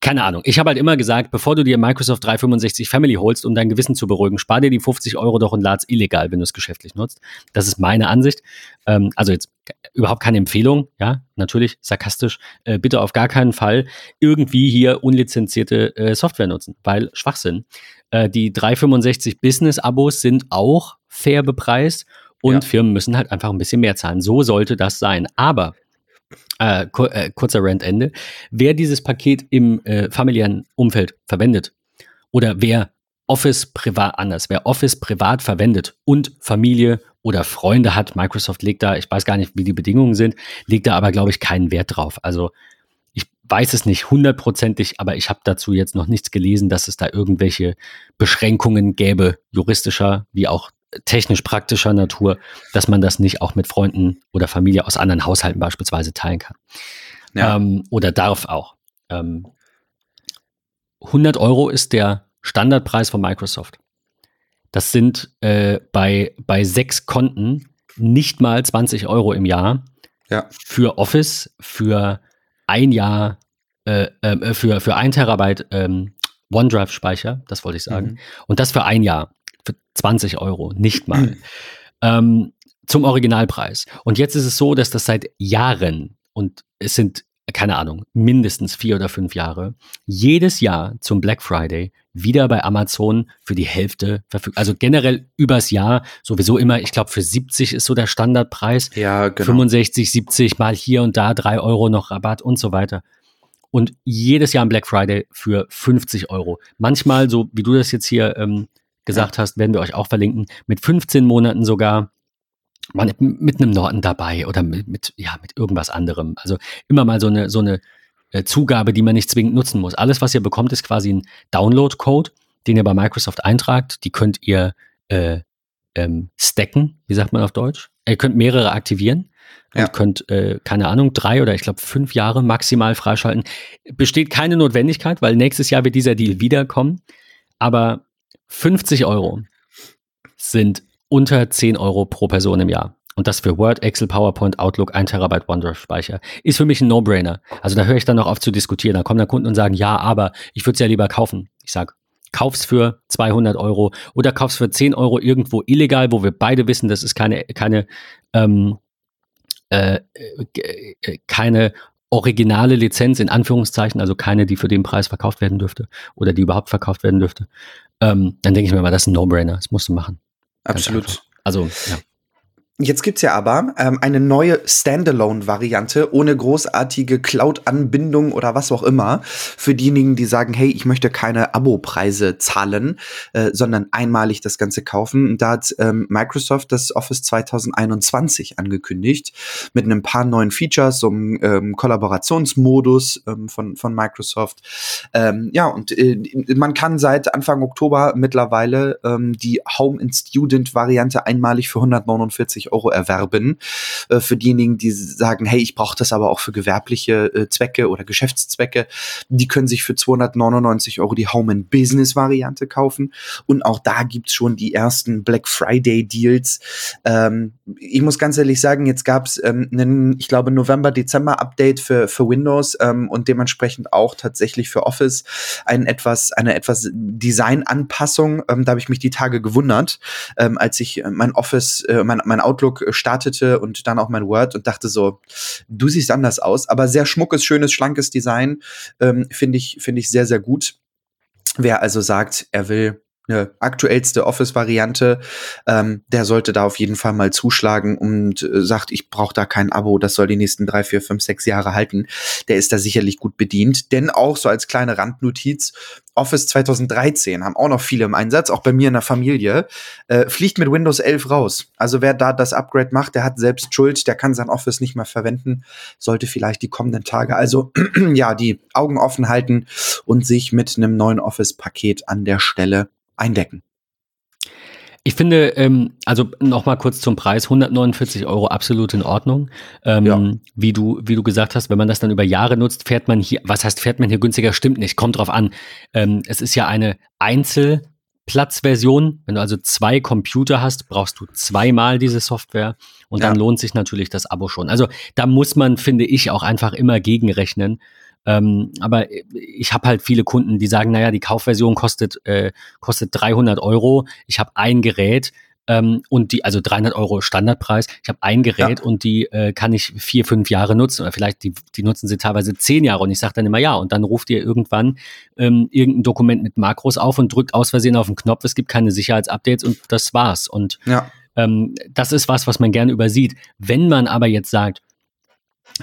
keine 0.00 0.24
Ahnung. 0.24 0.42
Ich 0.44 0.58
habe 0.58 0.68
halt 0.68 0.78
immer 0.78 0.96
gesagt, 0.96 1.30
bevor 1.30 1.56
du 1.56 1.64
dir 1.64 1.78
Microsoft 1.78 2.24
365 2.24 2.88
Family 2.88 3.14
holst, 3.14 3.46
um 3.46 3.54
dein 3.54 3.68
Gewissen 3.68 3.94
zu 3.94 4.06
beruhigen, 4.06 4.38
spar 4.38 4.60
dir 4.60 4.70
die 4.70 4.80
50 4.80 5.16
Euro 5.16 5.38
doch 5.38 5.52
und 5.52 5.62
lad's 5.62 5.84
illegal, 5.88 6.30
wenn 6.30 6.38
du 6.38 6.44
es 6.44 6.52
geschäftlich 6.52 6.94
nutzt. 6.94 7.20
Das 7.52 7.66
ist 7.66 7.78
meine 7.78 8.08
Ansicht. 8.08 8.42
Ähm, 8.86 9.10
also 9.16 9.32
jetzt 9.32 9.48
überhaupt 9.94 10.22
keine 10.22 10.38
Empfehlung, 10.38 10.88
ja, 10.98 11.22
natürlich 11.36 11.78
sarkastisch, 11.80 12.38
äh, 12.64 12.78
bitte 12.78 13.00
auf 13.00 13.12
gar 13.12 13.28
keinen 13.28 13.52
Fall 13.52 13.86
irgendwie 14.20 14.70
hier 14.70 15.04
unlizenzierte 15.04 15.96
äh, 15.96 16.14
Software 16.14 16.46
nutzen, 16.46 16.76
weil 16.82 17.10
Schwachsinn. 17.12 17.64
Äh, 18.10 18.28
die 18.28 18.52
365 18.52 19.40
Business-Abos 19.40 20.20
sind 20.20 20.46
auch 20.50 20.96
fair 21.08 21.42
bepreist 21.42 22.06
und 22.42 22.54
ja. 22.54 22.60
Firmen 22.60 22.92
müssen 22.92 23.16
halt 23.16 23.30
einfach 23.30 23.50
ein 23.50 23.58
bisschen 23.58 23.80
mehr 23.80 23.96
zahlen. 23.96 24.20
So 24.20 24.42
sollte 24.42 24.76
das 24.76 24.98
sein. 24.98 25.26
Aber 25.36 25.74
äh, 26.58 26.86
kur 26.86 27.14
äh, 27.14 27.30
kurzer 27.30 27.60
Randende. 27.62 28.12
Wer 28.50 28.74
dieses 28.74 29.02
Paket 29.02 29.44
im 29.50 29.84
äh, 29.84 30.10
familiären 30.10 30.64
Umfeld 30.74 31.14
verwendet 31.26 31.74
oder 32.30 32.60
wer 32.60 32.92
Office 33.32 33.64
privat 33.64 34.18
anders, 34.18 34.50
wer 34.50 34.66
Office 34.66 35.00
privat 35.00 35.40
verwendet 35.40 35.96
und 36.04 36.32
Familie 36.38 37.00
oder 37.22 37.44
Freunde 37.44 37.94
hat, 37.94 38.14
Microsoft 38.14 38.62
legt 38.62 38.82
da, 38.82 38.94
ich 38.94 39.10
weiß 39.10 39.24
gar 39.24 39.38
nicht, 39.38 39.52
wie 39.54 39.64
die 39.64 39.72
Bedingungen 39.72 40.14
sind, 40.14 40.34
legt 40.66 40.86
da 40.86 40.94
aber, 40.94 41.12
glaube 41.12 41.30
ich, 41.30 41.40
keinen 41.40 41.70
Wert 41.70 41.96
drauf. 41.96 42.18
Also 42.22 42.50
ich 43.14 43.24
weiß 43.44 43.72
es 43.72 43.86
nicht 43.86 44.10
hundertprozentig, 44.10 45.00
aber 45.00 45.16
ich 45.16 45.30
habe 45.30 45.40
dazu 45.44 45.72
jetzt 45.72 45.94
noch 45.94 46.08
nichts 46.08 46.30
gelesen, 46.30 46.68
dass 46.68 46.88
es 46.88 46.98
da 46.98 47.08
irgendwelche 47.10 47.74
Beschränkungen 48.18 48.96
gäbe, 48.96 49.38
juristischer 49.50 50.26
wie 50.34 50.46
auch 50.46 50.70
technisch 51.06 51.40
praktischer 51.40 51.94
Natur, 51.94 52.36
dass 52.74 52.86
man 52.86 53.00
das 53.00 53.18
nicht 53.18 53.40
auch 53.40 53.54
mit 53.54 53.66
Freunden 53.66 54.20
oder 54.32 54.46
Familie 54.46 54.86
aus 54.86 54.98
anderen 54.98 55.24
Haushalten 55.24 55.58
beispielsweise 55.58 56.12
teilen 56.12 56.38
kann. 56.38 56.56
Ja. 57.32 57.56
Ähm, 57.56 57.84
oder 57.88 58.12
darf 58.12 58.44
auch. 58.44 58.74
Ähm, 59.08 59.46
100 61.00 61.38
Euro 61.38 61.70
ist 61.70 61.94
der 61.94 62.26
Standardpreis 62.42 63.10
von 63.10 63.20
Microsoft. 63.20 63.78
Das 64.70 64.92
sind 64.92 65.30
äh, 65.40 65.80
bei, 65.92 66.34
bei 66.46 66.64
sechs 66.64 67.06
Konten 67.06 67.68
nicht 67.96 68.40
mal 68.40 68.64
20 68.64 69.06
Euro 69.06 69.32
im 69.32 69.44
Jahr 69.44 69.84
ja. 70.30 70.48
für 70.50 70.98
Office, 70.98 71.54
für 71.60 72.20
ein 72.66 72.92
Jahr, 72.92 73.38
äh, 73.84 74.08
äh, 74.22 74.54
für, 74.54 74.80
für 74.80 74.96
ein 74.96 75.10
Terabyte 75.10 75.66
ähm, 75.70 76.14
OneDrive-Speicher, 76.52 77.42
das 77.48 77.64
wollte 77.64 77.76
ich 77.76 77.84
sagen. 77.84 78.12
Mhm. 78.12 78.18
Und 78.46 78.60
das 78.60 78.72
für 78.72 78.84
ein 78.84 79.02
Jahr, 79.02 79.34
für 79.64 79.74
20 79.94 80.38
Euro, 80.38 80.72
nicht 80.74 81.08
mal. 81.08 81.22
Mhm. 81.22 81.36
Ähm, 82.04 82.52
zum 82.88 83.04
Originalpreis. 83.04 83.86
Und 84.02 84.18
jetzt 84.18 84.34
ist 84.34 84.44
es 84.44 84.56
so, 84.56 84.74
dass 84.74 84.90
das 84.90 85.04
seit 85.04 85.26
Jahren, 85.38 86.18
und 86.32 86.64
es 86.80 86.96
sind 86.96 87.24
keine 87.52 87.76
Ahnung, 87.76 88.04
mindestens 88.14 88.74
vier 88.74 88.96
oder 88.96 89.08
fünf 89.08 89.34
Jahre, 89.34 89.74
jedes 90.06 90.60
Jahr 90.60 90.94
zum 91.00 91.20
Black 91.20 91.42
Friday 91.42 91.92
wieder 92.14 92.46
bei 92.46 92.62
Amazon 92.62 93.30
für 93.42 93.54
die 93.54 93.64
Hälfte 93.64 94.22
verfügbar. 94.28 94.60
Also 94.60 94.74
generell 94.78 95.28
übers 95.36 95.70
Jahr 95.70 96.04
sowieso 96.22 96.56
immer, 96.56 96.80
ich 96.80 96.92
glaube, 96.92 97.10
für 97.10 97.22
70 97.22 97.74
ist 97.74 97.84
so 97.84 97.94
der 97.94 98.06
Standardpreis. 98.06 98.90
Ja, 98.94 99.28
genau. 99.28 99.46
65, 99.46 100.10
70 100.10 100.58
mal 100.58 100.74
hier 100.74 101.02
und 101.02 101.16
da 101.16 101.34
drei 101.34 101.58
Euro 101.58 101.88
noch 101.88 102.10
Rabatt 102.10 102.42
und 102.42 102.58
so 102.58 102.72
weiter. 102.72 103.02
und 103.70 103.94
jedes 104.04 104.52
Jahr 104.52 104.64
ein 104.64 104.68
Black 104.68 104.86
Friday 104.86 105.26
für 105.30 105.66
50 105.70 106.30
Euro. 106.30 106.60
Manchmal, 106.76 107.30
so 107.30 107.48
wie 107.52 107.62
du 107.62 107.74
das 107.74 107.90
jetzt 107.90 108.06
hier 108.06 108.36
ähm, 108.36 108.68
gesagt 109.04 109.36
ja. 109.36 109.42
hast, 109.42 109.56
werden 109.56 109.72
wir 109.72 109.80
euch 109.80 109.94
auch 109.94 110.08
verlinken, 110.08 110.46
mit 110.66 110.80
15 110.80 111.24
Monaten 111.24 111.64
sogar 111.64 112.12
man 112.92 113.12
mit 113.18 113.60
einem 113.60 113.70
Norton 113.70 114.00
dabei 114.00 114.46
oder 114.46 114.62
mit, 114.62 114.88
mit, 114.88 115.14
ja, 115.16 115.36
mit 115.40 115.56
irgendwas 115.56 115.90
anderem. 115.90 116.34
Also 116.36 116.58
immer 116.88 117.04
mal 117.04 117.20
so 117.20 117.28
eine, 117.28 117.48
so 117.48 117.60
eine 117.60 117.80
äh, 118.30 118.44
Zugabe, 118.44 118.92
die 118.92 119.02
man 119.02 119.14
nicht 119.14 119.30
zwingend 119.30 119.54
nutzen 119.54 119.80
muss. 119.80 119.94
Alles, 119.94 120.20
was 120.20 120.34
ihr 120.34 120.42
bekommt, 120.42 120.72
ist 120.72 120.82
quasi 120.82 121.12
ein 121.12 121.22
Download-Code, 121.50 122.32
den 122.66 122.76
ihr 122.76 122.84
bei 122.84 122.94
Microsoft 122.94 123.44
eintragt. 123.44 124.04
Die 124.04 124.10
könnt 124.10 124.38
ihr 124.42 124.74
äh, 125.08 125.40
ähm, 125.94 126.30
stacken, 126.36 126.98
wie 127.06 127.14
sagt 127.14 127.32
man 127.32 127.42
auf 127.42 127.52
Deutsch? 127.52 127.90
Ihr 128.08 128.16
könnt 128.16 128.36
mehrere 128.36 128.72
aktivieren 128.72 129.30
ja. 129.74 129.84
und 129.84 129.92
könnt, 129.92 130.28
äh, 130.30 130.58
keine 130.64 130.88
Ahnung, 130.88 131.12
drei 131.12 131.42
oder 131.42 131.54
ich 131.54 131.62
glaube 131.62 131.80
fünf 131.80 132.14
Jahre 132.14 132.42
maximal 132.42 132.94
freischalten. 132.94 133.44
Besteht 133.92 134.30
keine 134.30 134.56
Notwendigkeit, 134.56 135.22
weil 135.22 135.36
nächstes 135.36 135.70
Jahr 135.70 135.84
wird 135.84 135.94
dieser 135.94 136.14
Deal 136.14 136.40
wiederkommen. 136.40 137.02
Aber 137.58 138.06
50 138.48 139.04
Euro 139.04 139.42
sind 140.36 140.82
unter 141.12 141.50
10 141.50 141.76
Euro 141.76 142.06
pro 142.06 142.26
Person 142.26 142.60
im 142.60 142.70
Jahr. 142.70 142.96
Und 143.16 143.26
das 143.26 143.40
für 143.40 143.58
Word, 143.58 143.82
Excel, 143.82 144.08
PowerPoint, 144.08 144.58
Outlook, 144.58 144.94
1 144.94 145.10
Terabyte 145.10 145.46
OneDrive-Speicher. 145.46 146.20
Ist 146.42 146.56
für 146.56 146.64
mich 146.64 146.80
ein 146.80 146.88
No-Brainer. 146.88 147.42
Also 147.60 147.76
da 147.76 147.84
höre 147.84 147.96
ich 147.96 148.06
dann 148.06 148.16
noch 148.16 148.26
auf 148.26 148.40
zu 148.40 148.50
diskutieren. 148.50 148.94
Da 148.94 149.02
kommen 149.02 149.18
dann 149.18 149.28
Kunden 149.28 149.46
und 149.46 149.54
sagen, 149.54 149.74
ja, 149.74 149.98
aber 149.98 150.32
ich 150.54 150.64
würde 150.64 150.76
es 150.76 150.80
ja 150.80 150.86
lieber 150.86 151.08
kaufen. 151.08 151.50
Ich 151.62 151.70
sage, 151.70 151.92
kauf's 152.32 152.64
für 152.64 153.02
200 153.08 153.56
Euro 153.56 153.92
oder 154.14 154.32
kauf's 154.32 154.56
für 154.56 154.70
10 154.70 154.94
Euro 154.94 155.18
irgendwo 155.18 155.62
illegal, 155.66 156.10
wo 156.12 156.22
wir 156.22 156.30
beide 156.30 156.66
wissen, 156.66 156.88
das 156.88 157.02
ist 157.02 157.14
keine, 157.14 157.44
keine, 157.44 157.86
ähm, 158.32 158.78
äh, 159.68 160.00
äh, 160.56 161.18
keine 161.26 161.74
originale 162.08 162.76
Lizenz 162.76 163.20
in 163.20 163.28
Anführungszeichen, 163.28 164.00
also 164.00 164.14
keine, 164.14 164.46
die 164.46 164.56
für 164.56 164.68
den 164.68 164.82
Preis 164.82 165.08
verkauft 165.08 165.42
werden 165.42 165.58
dürfte 165.58 165.88
oder 166.14 166.32
die 166.32 166.40
überhaupt 166.40 166.70
verkauft 166.70 167.02
werden 167.02 167.20
dürfte. 167.20 167.48
Ähm, 168.00 168.38
dann 168.40 168.54
denke 168.54 168.68
ich 168.68 168.72
mir 168.72 168.80
mal, 168.80 168.90
das 168.90 169.02
ist 169.02 169.08
ein 169.08 169.12
No-Brainer. 169.12 169.56
Das 169.56 169.70
musst 169.70 169.90
du 169.90 169.92
machen. 169.92 170.18
Absolut. 170.64 171.22
Also, 171.44 171.70
ja. 171.86 171.98
Jetzt 172.78 173.02
gibt's 173.02 173.20
ja 173.20 173.34
aber 173.34 173.74
ähm, 173.76 173.98
eine 174.00 174.18
neue 174.18 174.60
Standalone-Variante 174.64 176.12
ohne 176.14 176.34
großartige 176.34 177.20
Cloud-Anbindung 177.20 178.32
oder 178.32 178.54
was 178.54 178.72
auch 178.72 178.82
immer 178.82 179.20
für 179.22 179.74
diejenigen, 179.74 180.16
die 180.16 180.24
sagen, 180.24 180.54
hey, 180.54 180.70
ich 180.70 180.86
möchte 180.86 181.10
keine 181.10 181.54
Abo-Preise 181.54 182.38
zahlen, 182.38 182.98
äh, 183.34 183.50
sondern 183.52 183.88
einmalig 183.92 184.40
das 184.40 184.56
Ganze 184.56 184.82
kaufen. 184.82 185.36
Da 185.36 185.50
hat 185.50 185.74
ähm, 185.78 186.06
Microsoft 186.08 186.72
das 186.72 186.96
Office 186.96 187.22
2021 187.22 188.58
angekündigt 188.58 189.34
mit 189.74 189.84
einem 189.84 190.02
paar 190.02 190.24
neuen 190.24 190.50
Features, 190.50 190.98
so 190.98 191.08
einem 191.08 191.38
ähm, 191.42 191.76
Kollaborationsmodus 191.76 193.22
ähm, 193.28 193.50
von, 193.50 193.76
von 193.76 193.94
Microsoft. 193.94 194.62
Ähm, 195.12 195.50
ja, 195.52 195.66
und 195.66 195.92
äh, 195.92 196.18
man 196.56 196.72
kann 196.72 196.98
seit 196.98 197.34
Anfang 197.34 197.62
Oktober 197.62 198.14
mittlerweile 198.16 198.98
ähm, 199.04 199.34
die 199.34 199.60
Home 199.78 200.00
and 200.00 200.14
Student-Variante 200.14 201.26
einmalig 201.26 201.68
für 201.68 201.78
149 201.78 202.61
Euro 202.70 202.90
erwerben. 202.90 203.58
Äh, 204.08 204.20
für 204.20 204.36
diejenigen, 204.36 204.78
die 204.78 204.92
sagen, 204.92 205.46
hey, 205.46 205.60
ich 205.60 205.74
brauche 205.74 205.96
das 205.96 206.12
aber 206.12 206.30
auch 206.30 206.38
für 206.38 206.52
gewerbliche 206.52 207.34
äh, 207.34 207.48
Zwecke 207.48 207.88
oder 207.88 208.04
Geschäftszwecke, 208.04 208.86
die 209.28 209.48
können 209.48 209.66
sich 209.66 209.82
für 209.82 209.94
299 209.94 211.00
Euro 211.00 211.14
die 211.14 211.26
Home 211.26 211.52
and 211.52 211.70
Business 211.70 212.14
Variante 212.14 212.66
kaufen. 212.66 213.12
Und 213.46 213.62
auch 213.62 213.78
da 213.78 214.02
gibt's 214.02 214.34
schon 214.34 214.56
die 214.56 214.74
ersten 214.74 215.24
Black 215.24 215.48
Friday 215.48 216.06
Deals. 216.06 216.60
Ähm, 217.04 217.54
ich 217.78 218.02
muss 218.02 218.18
ganz 218.18 218.38
ehrlich 218.38 218.60
sagen, 218.60 218.86
jetzt 218.86 219.04
gab's 219.04 219.40
ähm, 219.42 219.68
einen, 219.72 220.18
ich 220.18 220.28
glaube, 220.28 220.50
November-Dezember-Update 220.50 221.80
für, 221.80 222.08
für 222.08 222.28
Windows 222.28 222.76
ähm, 222.80 223.08
und 223.08 223.28
dementsprechend 223.28 223.92
auch 223.92 224.14
tatsächlich 224.14 224.68
für 224.68 224.86
Office 224.86 225.24
ein 225.64 225.86
etwas, 225.86 226.32
eine 226.32 226.54
etwas 226.54 226.88
Design-Anpassung. 226.92 228.42
Ähm, 228.48 228.64
da 228.64 228.70
habe 228.70 228.80
ich 228.80 228.88
mich 228.88 228.98
die 228.98 229.10
Tage 229.10 229.40
gewundert, 229.40 229.98
ähm, 230.36 230.58
als 230.58 230.80
ich 230.80 231.02
mein 231.10 231.32
Office, 231.32 231.82
äh, 231.88 232.04
mein, 232.04 232.20
mein 232.24 232.40
Outlook 232.52 232.84
startete 232.90 233.58
und 233.58 233.86
dann 233.86 233.98
auch 233.98 234.08
mein 234.08 234.26
Word 234.26 234.54
und 234.54 234.66
dachte 234.66 234.88
so, 234.88 235.20
du 235.68 235.88
siehst 235.88 236.10
anders 236.10 236.38
aus, 236.38 236.68
aber 236.68 236.86
sehr 236.86 237.06
schmuckes, 237.06 237.44
schönes, 237.44 237.72
schlankes 237.72 238.10
Design, 238.10 238.62
ähm, 239.00 239.26
finde 239.30 239.58
ich, 239.58 239.78
finde 239.80 240.00
ich 240.00 240.10
sehr, 240.10 240.26
sehr 240.26 240.40
gut. 240.40 240.74
Wer 241.56 241.82
also 241.82 242.00
sagt, 242.00 242.46
er 242.50 242.68
will 242.68 243.01
eine 243.28 243.52
aktuellste 243.60 244.26
Office-Variante, 244.26 245.20
ähm, 245.66 246.02
der 246.08 246.24
sollte 246.24 246.52
da 246.52 246.64
auf 246.64 246.76
jeden 246.76 246.96
Fall 246.96 247.12
mal 247.12 247.32
zuschlagen 247.32 247.96
und 247.96 248.42
äh, 248.42 248.62
sagt, 248.62 248.90
ich 248.90 249.10
brauche 249.10 249.34
da 249.34 249.46
kein 249.46 249.70
Abo, 249.70 249.98
das 249.98 250.14
soll 250.14 250.26
die 250.26 250.36
nächsten 250.36 250.66
drei, 250.66 250.82
vier, 250.82 251.00
fünf, 251.00 251.22
sechs 251.22 251.46
Jahre 251.46 251.74
halten. 251.74 252.06
Der 252.48 252.56
ist 252.56 252.72
da 252.72 252.78
sicherlich 252.78 253.18
gut 253.18 253.36
bedient. 253.36 253.92
Denn 253.92 254.10
auch 254.10 254.36
so 254.36 254.48
als 254.48 254.66
kleine 254.66 254.98
Randnotiz, 254.98 255.72
Office 256.14 256.46
2013 256.46 257.42
haben 257.42 257.56
auch 257.56 257.68
noch 257.68 257.80
viele 257.80 258.04
im 258.04 258.14
Einsatz, 258.14 258.50
auch 258.50 258.62
bei 258.62 258.72
mir 258.72 258.88
in 258.88 258.94
der 258.94 259.02
Familie, 259.02 259.66
äh, 260.08 260.28
fliegt 260.28 260.58
mit 260.58 260.70
Windows 260.70 260.98
11 260.98 261.30
raus. 261.30 261.66
Also 261.76 262.02
wer 262.02 262.12
da 262.12 262.32
das 262.32 262.52
Upgrade 262.52 262.90
macht, 262.92 263.14
der 263.14 263.24
hat 263.24 263.38
selbst 263.38 263.72
Schuld, 263.72 264.06
der 264.06 264.14
kann 264.14 264.34
sein 264.34 264.50
Office 264.50 264.80
nicht 264.80 264.94
mehr 264.94 265.06
verwenden, 265.06 265.64
sollte 265.98 266.26
vielleicht 266.26 266.60
die 266.62 266.68
kommenden 266.68 267.04
Tage 267.04 267.34
also 267.36 267.72
ja 268.14 268.34
die 268.34 268.60
Augen 268.74 268.98
offen 268.98 269.28
halten 269.28 269.66
und 270.04 270.26
sich 270.26 270.52
mit 270.52 270.76
einem 270.76 270.96
neuen 270.96 271.20
Office-Paket 271.20 272.08
an 272.08 272.24
der 272.24 272.40
Stelle 272.40 272.88
eindecken. 273.22 273.62
Ich 275.04 275.16
finde, 275.16 275.48
ähm, 275.56 275.94
also 276.04 276.30
nochmal 276.38 276.78
kurz 276.78 277.00
zum 277.00 277.16
Preis, 277.16 277.46
149 277.46 278.24
Euro 278.24 278.46
absolut 278.46 278.94
in 278.94 279.02
Ordnung. 279.02 279.50
Ähm, 279.84 280.06
ja. 280.06 280.30
Wie 280.54 280.72
du, 280.72 281.00
wie 281.02 281.16
du 281.16 281.24
gesagt 281.24 281.56
hast, 281.56 281.70
wenn 281.70 281.78
man 281.78 281.88
das 281.88 281.98
dann 281.98 282.12
über 282.12 282.22
Jahre 282.22 282.56
nutzt, 282.56 282.86
fährt 282.86 283.08
man 283.08 283.20
hier, 283.20 283.40
was 283.42 283.64
heißt, 283.64 283.80
fährt 283.80 283.98
man 283.98 284.10
hier 284.10 284.20
günstiger? 284.20 284.52
Stimmt 284.52 284.78
nicht, 284.78 284.94
kommt 284.94 285.18
drauf 285.18 285.28
an. 285.28 285.50
Ähm, 285.92 286.22
es 286.26 286.40
ist 286.40 286.54
ja 286.54 286.68
eine 286.68 286.98
Einzelplatzversion. 287.18 289.22
Wenn 289.26 289.34
du 289.34 289.40
also 289.40 289.56
zwei 289.56 289.98
Computer 289.98 290.62
hast, 290.62 290.88
brauchst 290.88 291.18
du 291.18 291.26
zweimal 291.32 291.98
diese 291.98 292.20
Software 292.20 292.76
und 293.08 293.22
ja. 293.22 293.28
dann 293.28 293.36
lohnt 293.36 293.58
sich 293.58 293.74
natürlich 293.74 294.08
das 294.08 294.26
Abo 294.26 294.46
schon. 294.46 294.68
Also 294.68 294.86
da 295.16 295.26
muss 295.26 295.56
man, 295.56 295.78
finde 295.78 296.04
ich, 296.04 296.30
auch 296.30 296.44
einfach 296.44 296.74
immer 296.74 297.00
gegenrechnen. 297.00 297.80
Ähm, 298.24 298.72
aber 298.80 299.06
ich 299.10 299.72
habe 299.72 299.88
halt 299.88 300.02
viele 300.02 300.24
Kunden, 300.24 300.58
die 300.58 300.66
sagen, 300.66 300.92
naja, 300.92 301.10
die 301.10 301.20
Kaufversion 301.20 301.74
kostet, 301.74 302.24
äh, 302.24 302.52
kostet 302.80 303.10
300 303.12 303.58
Euro. 303.60 304.06
Ich 304.26 304.38
habe 304.38 304.52
ein 304.54 304.82
Gerät 304.82 305.32
ähm, 305.68 306.02
und 306.08 306.32
die, 306.32 306.44
also 306.44 306.60
300 306.62 306.94
Euro 306.94 307.20
Standardpreis. 307.20 307.86
Ich 308.02 308.08
habe 308.08 308.18
ein 308.20 308.42
Gerät 308.42 308.80
ja. 308.80 308.84
und 308.84 309.04
die 309.04 309.26
äh, 309.26 309.52
kann 309.52 309.72
ich 309.72 309.92
vier, 309.96 310.24
fünf 310.24 310.50
Jahre 310.50 310.74
nutzen 310.74 311.02
oder 311.02 311.12
vielleicht 311.12 311.42
die, 311.42 311.52
die 311.76 311.82
nutzen 311.82 312.08
sie 312.08 312.16
teilweise 312.16 312.54
zehn 312.54 312.84
Jahre 312.84 313.02
und 313.02 313.10
ich 313.10 313.18
sage 313.18 313.34
dann 313.34 313.46
immer 313.46 313.58
ja 313.58 313.74
und 313.74 313.92
dann 313.92 314.04
ruft 314.04 314.30
ihr 314.30 314.42
irgendwann 314.42 314.98
ähm, 315.36 315.68
irgendein 315.70 316.02
Dokument 316.02 316.42
mit 316.42 316.56
Makros 316.56 316.98
auf 316.98 317.18
und 317.18 317.32
drückt 317.32 317.54
aus 317.54 317.70
Versehen 317.70 317.96
auf 317.96 318.06
den 318.06 318.16
Knopf. 318.16 318.44
Es 318.44 318.54
gibt 318.54 318.68
keine 318.68 318.90
Sicherheitsupdates 318.90 319.64
und 319.64 319.78
das 319.88 320.12
war's. 320.14 320.48
Und 320.48 320.78
ja. 320.84 321.10
ähm, 321.36 321.74
das 321.90 322.12
ist 322.12 322.28
was, 322.28 322.46
was 322.46 322.58
man 322.58 322.72
gerne 322.72 322.92
übersieht. 322.92 323.34
Wenn 323.58 323.88
man 323.88 324.06
aber 324.06 324.26
jetzt 324.26 324.50
sagt, 324.50 324.82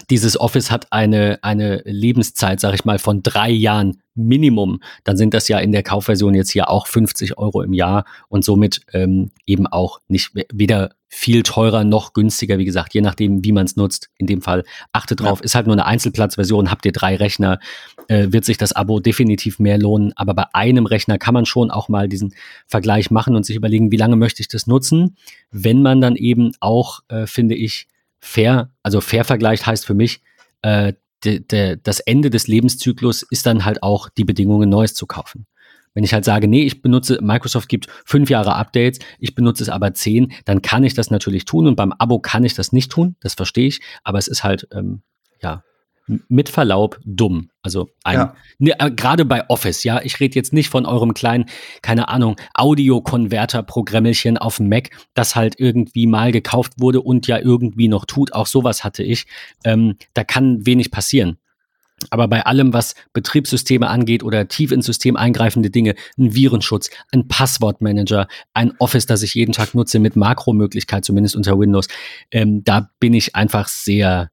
dieses 0.10 0.40
Office 0.40 0.72
hat 0.72 0.92
eine, 0.92 1.40
eine 1.42 1.82
Lebenszeit, 1.86 2.60
sage 2.60 2.76
ich 2.76 2.86
mal, 2.86 3.00
von 3.00 3.24
drei 3.24 3.50
Jahren 3.50 4.02
Minimum, 4.16 4.82
dann 5.04 5.18
sind 5.18 5.34
das 5.34 5.48
ja 5.48 5.60
in 5.60 5.72
der 5.72 5.84
Kaufversion 5.84 6.36
jetzt 6.36 6.52
hier 6.52 6.70
auch 6.70 6.88
50 6.88 7.38
Euro 7.38 7.62
im 7.62 7.74
Jahr 7.74 8.06
und 8.28 8.44
somit 8.44 8.82
ähm, 8.94 9.32
eben 9.46 9.66
auch 9.68 10.00
nicht 10.08 10.32
weder 10.52 10.92
viel 11.08 11.42
teurer 11.42 11.84
noch 11.84 12.14
günstiger, 12.14 12.60
wie 12.60 12.66
gesagt, 12.66 12.94
je 12.94 13.02
nachdem, 13.02 13.44
wie 13.44 13.52
man 13.52 13.66
es 13.66 13.76
nutzt. 13.76 14.10
In 14.18 14.28
dem 14.28 14.42
Fall 14.42 14.64
achtet 14.92 15.22
drauf, 15.22 15.40
ja. 15.40 15.46
ist 15.46 15.56
halt 15.56 15.66
nur 15.66 15.74
eine 15.74 15.86
Einzelplatzversion, 15.86 16.70
habt 16.70 16.86
ihr 16.86 16.92
drei 16.92 17.16
Rechner, 17.16 17.60
äh, 18.08 18.28
wird 18.30 18.46
sich 18.46 18.58
das 18.58 18.74
Abo 18.74 19.00
definitiv 19.00 19.58
mehr 19.58 19.80
lohnen. 19.80 20.14
Aber 20.16 20.36
bei 20.36 20.46
einem 20.54 20.86
Rechner 20.86 21.18
kann 21.18 21.34
man 21.34 21.48
schon 21.48 21.72
auch 21.72 21.90
mal 21.90 22.08
diesen 22.08 22.36
Vergleich 22.68 23.10
machen 23.10 23.36
und 23.36 23.44
sich 23.44 23.56
überlegen, 23.56 23.92
wie 23.92 23.98
lange 23.98 24.18
möchte 24.18 24.42
ich 24.42 24.50
das 24.50 24.68
nutzen, 24.68 25.18
wenn 25.50 25.82
man 25.82 26.00
dann 26.00 26.16
eben 26.16 26.52
auch, 26.60 27.00
äh, 27.08 27.26
finde 27.26 27.56
ich, 27.56 27.88
fair, 28.20 28.72
also 28.84 29.02
fair 29.02 29.24
vergleicht 29.24 29.66
heißt 29.66 29.86
für 29.86 29.94
mich, 29.94 30.22
äh, 30.62 30.94
de, 31.24 31.40
de, 31.40 31.78
das 31.82 32.00
Ende 32.00 32.30
des 32.30 32.48
Lebenszyklus 32.48 33.24
ist 33.24 33.46
dann 33.46 33.66
halt 33.66 33.84
auch 33.84 34.10
die 34.10 34.26
Bedingungen, 34.26 34.70
Neues 34.70 34.94
zu 34.94 35.06
kaufen. 35.06 35.46
Wenn 35.94 36.04
ich 36.04 36.14
halt 36.14 36.24
sage, 36.24 36.48
nee, 36.48 36.64
ich 36.64 36.82
benutze, 36.82 37.20
Microsoft 37.22 37.68
gibt 37.68 37.88
fünf 38.06 38.30
Jahre 38.30 38.56
Updates, 38.56 39.00
ich 39.20 39.36
benutze 39.36 39.64
es 39.64 39.70
aber 39.70 39.94
zehn, 39.94 40.32
dann 40.46 40.62
kann 40.62 40.84
ich 40.84 40.94
das 40.94 41.10
natürlich 41.10 41.46
tun 41.46 41.68
und 41.68 41.76
beim 41.76 41.94
Abo 41.94 42.20
kann 42.20 42.44
ich 42.44 42.54
das 42.54 42.72
nicht 42.72 42.92
tun, 42.92 43.16
das 43.22 43.34
verstehe 43.34 43.68
ich, 43.68 43.82
aber 44.04 44.20
es 44.20 44.28
ist 44.28 44.44
halt, 44.44 44.68
ähm, 44.72 45.02
ja, 45.42 45.64
mit 46.28 46.50
Verlaub 46.50 47.00
dumm. 47.06 47.50
Also 47.62 47.90
ein, 48.04 48.18
ja. 48.18 48.36
ne, 48.58 48.80
äh, 48.80 48.92
gerade 48.92 49.26
bei 49.26 49.50
Office, 49.50 49.84
ja, 49.84 50.02
ich 50.02 50.20
rede 50.20 50.36
jetzt 50.36 50.54
nicht 50.54 50.70
von 50.70 50.86
eurem 50.86 51.14
kleinen, 51.14 51.46
keine 51.82 52.10
Ahnung, 52.10 52.36
Audio-Konverter-Programmelchen 52.56 54.38
auf 54.38 54.58
dem 54.58 54.70
Mac, 54.70 54.90
das 55.14 55.36
halt 55.36 55.60
irgendwie 55.60 56.08
mal 56.08 56.32
gekauft 56.32 56.74
wurde 56.78 57.02
und 57.02 57.28
ja 57.28 57.38
irgendwie 57.38 57.88
noch 57.88 58.06
tut. 58.06 58.34
Auch 58.34 58.48
sowas 58.48 58.84
hatte 58.84 59.04
ich. 59.04 59.28
Ähm, 59.64 59.98
da 60.14 60.24
kann 60.24 60.66
wenig 60.66 60.92
passieren. 60.92 61.38
Aber 62.10 62.28
bei 62.28 62.46
allem, 62.46 62.74
was 62.74 62.96
Betriebssysteme 63.14 63.88
angeht 63.88 64.24
oder 64.24 64.48
tief 64.48 64.72
ins 64.72 64.86
System 64.86 65.18
eingreifende 65.18 65.70
Dinge, 65.70 65.96
ein 66.18 66.34
Virenschutz, 66.34 66.90
ein 67.12 67.28
Passwortmanager, 67.28 68.28
ein 68.54 68.74
Office, 68.80 69.06
das 69.06 69.22
ich 69.22 69.34
jeden 69.34 69.52
Tag 69.52 69.76
nutze 69.76 70.00
mit 70.00 70.16
Makromöglichkeit, 70.16 71.04
zumindest 71.04 71.36
unter 71.36 71.60
Windows, 71.60 71.88
ähm, 72.32 72.64
da 72.64 72.90
bin 73.00 73.14
ich 73.14 73.36
einfach 73.36 73.68
sehr, 73.68 74.32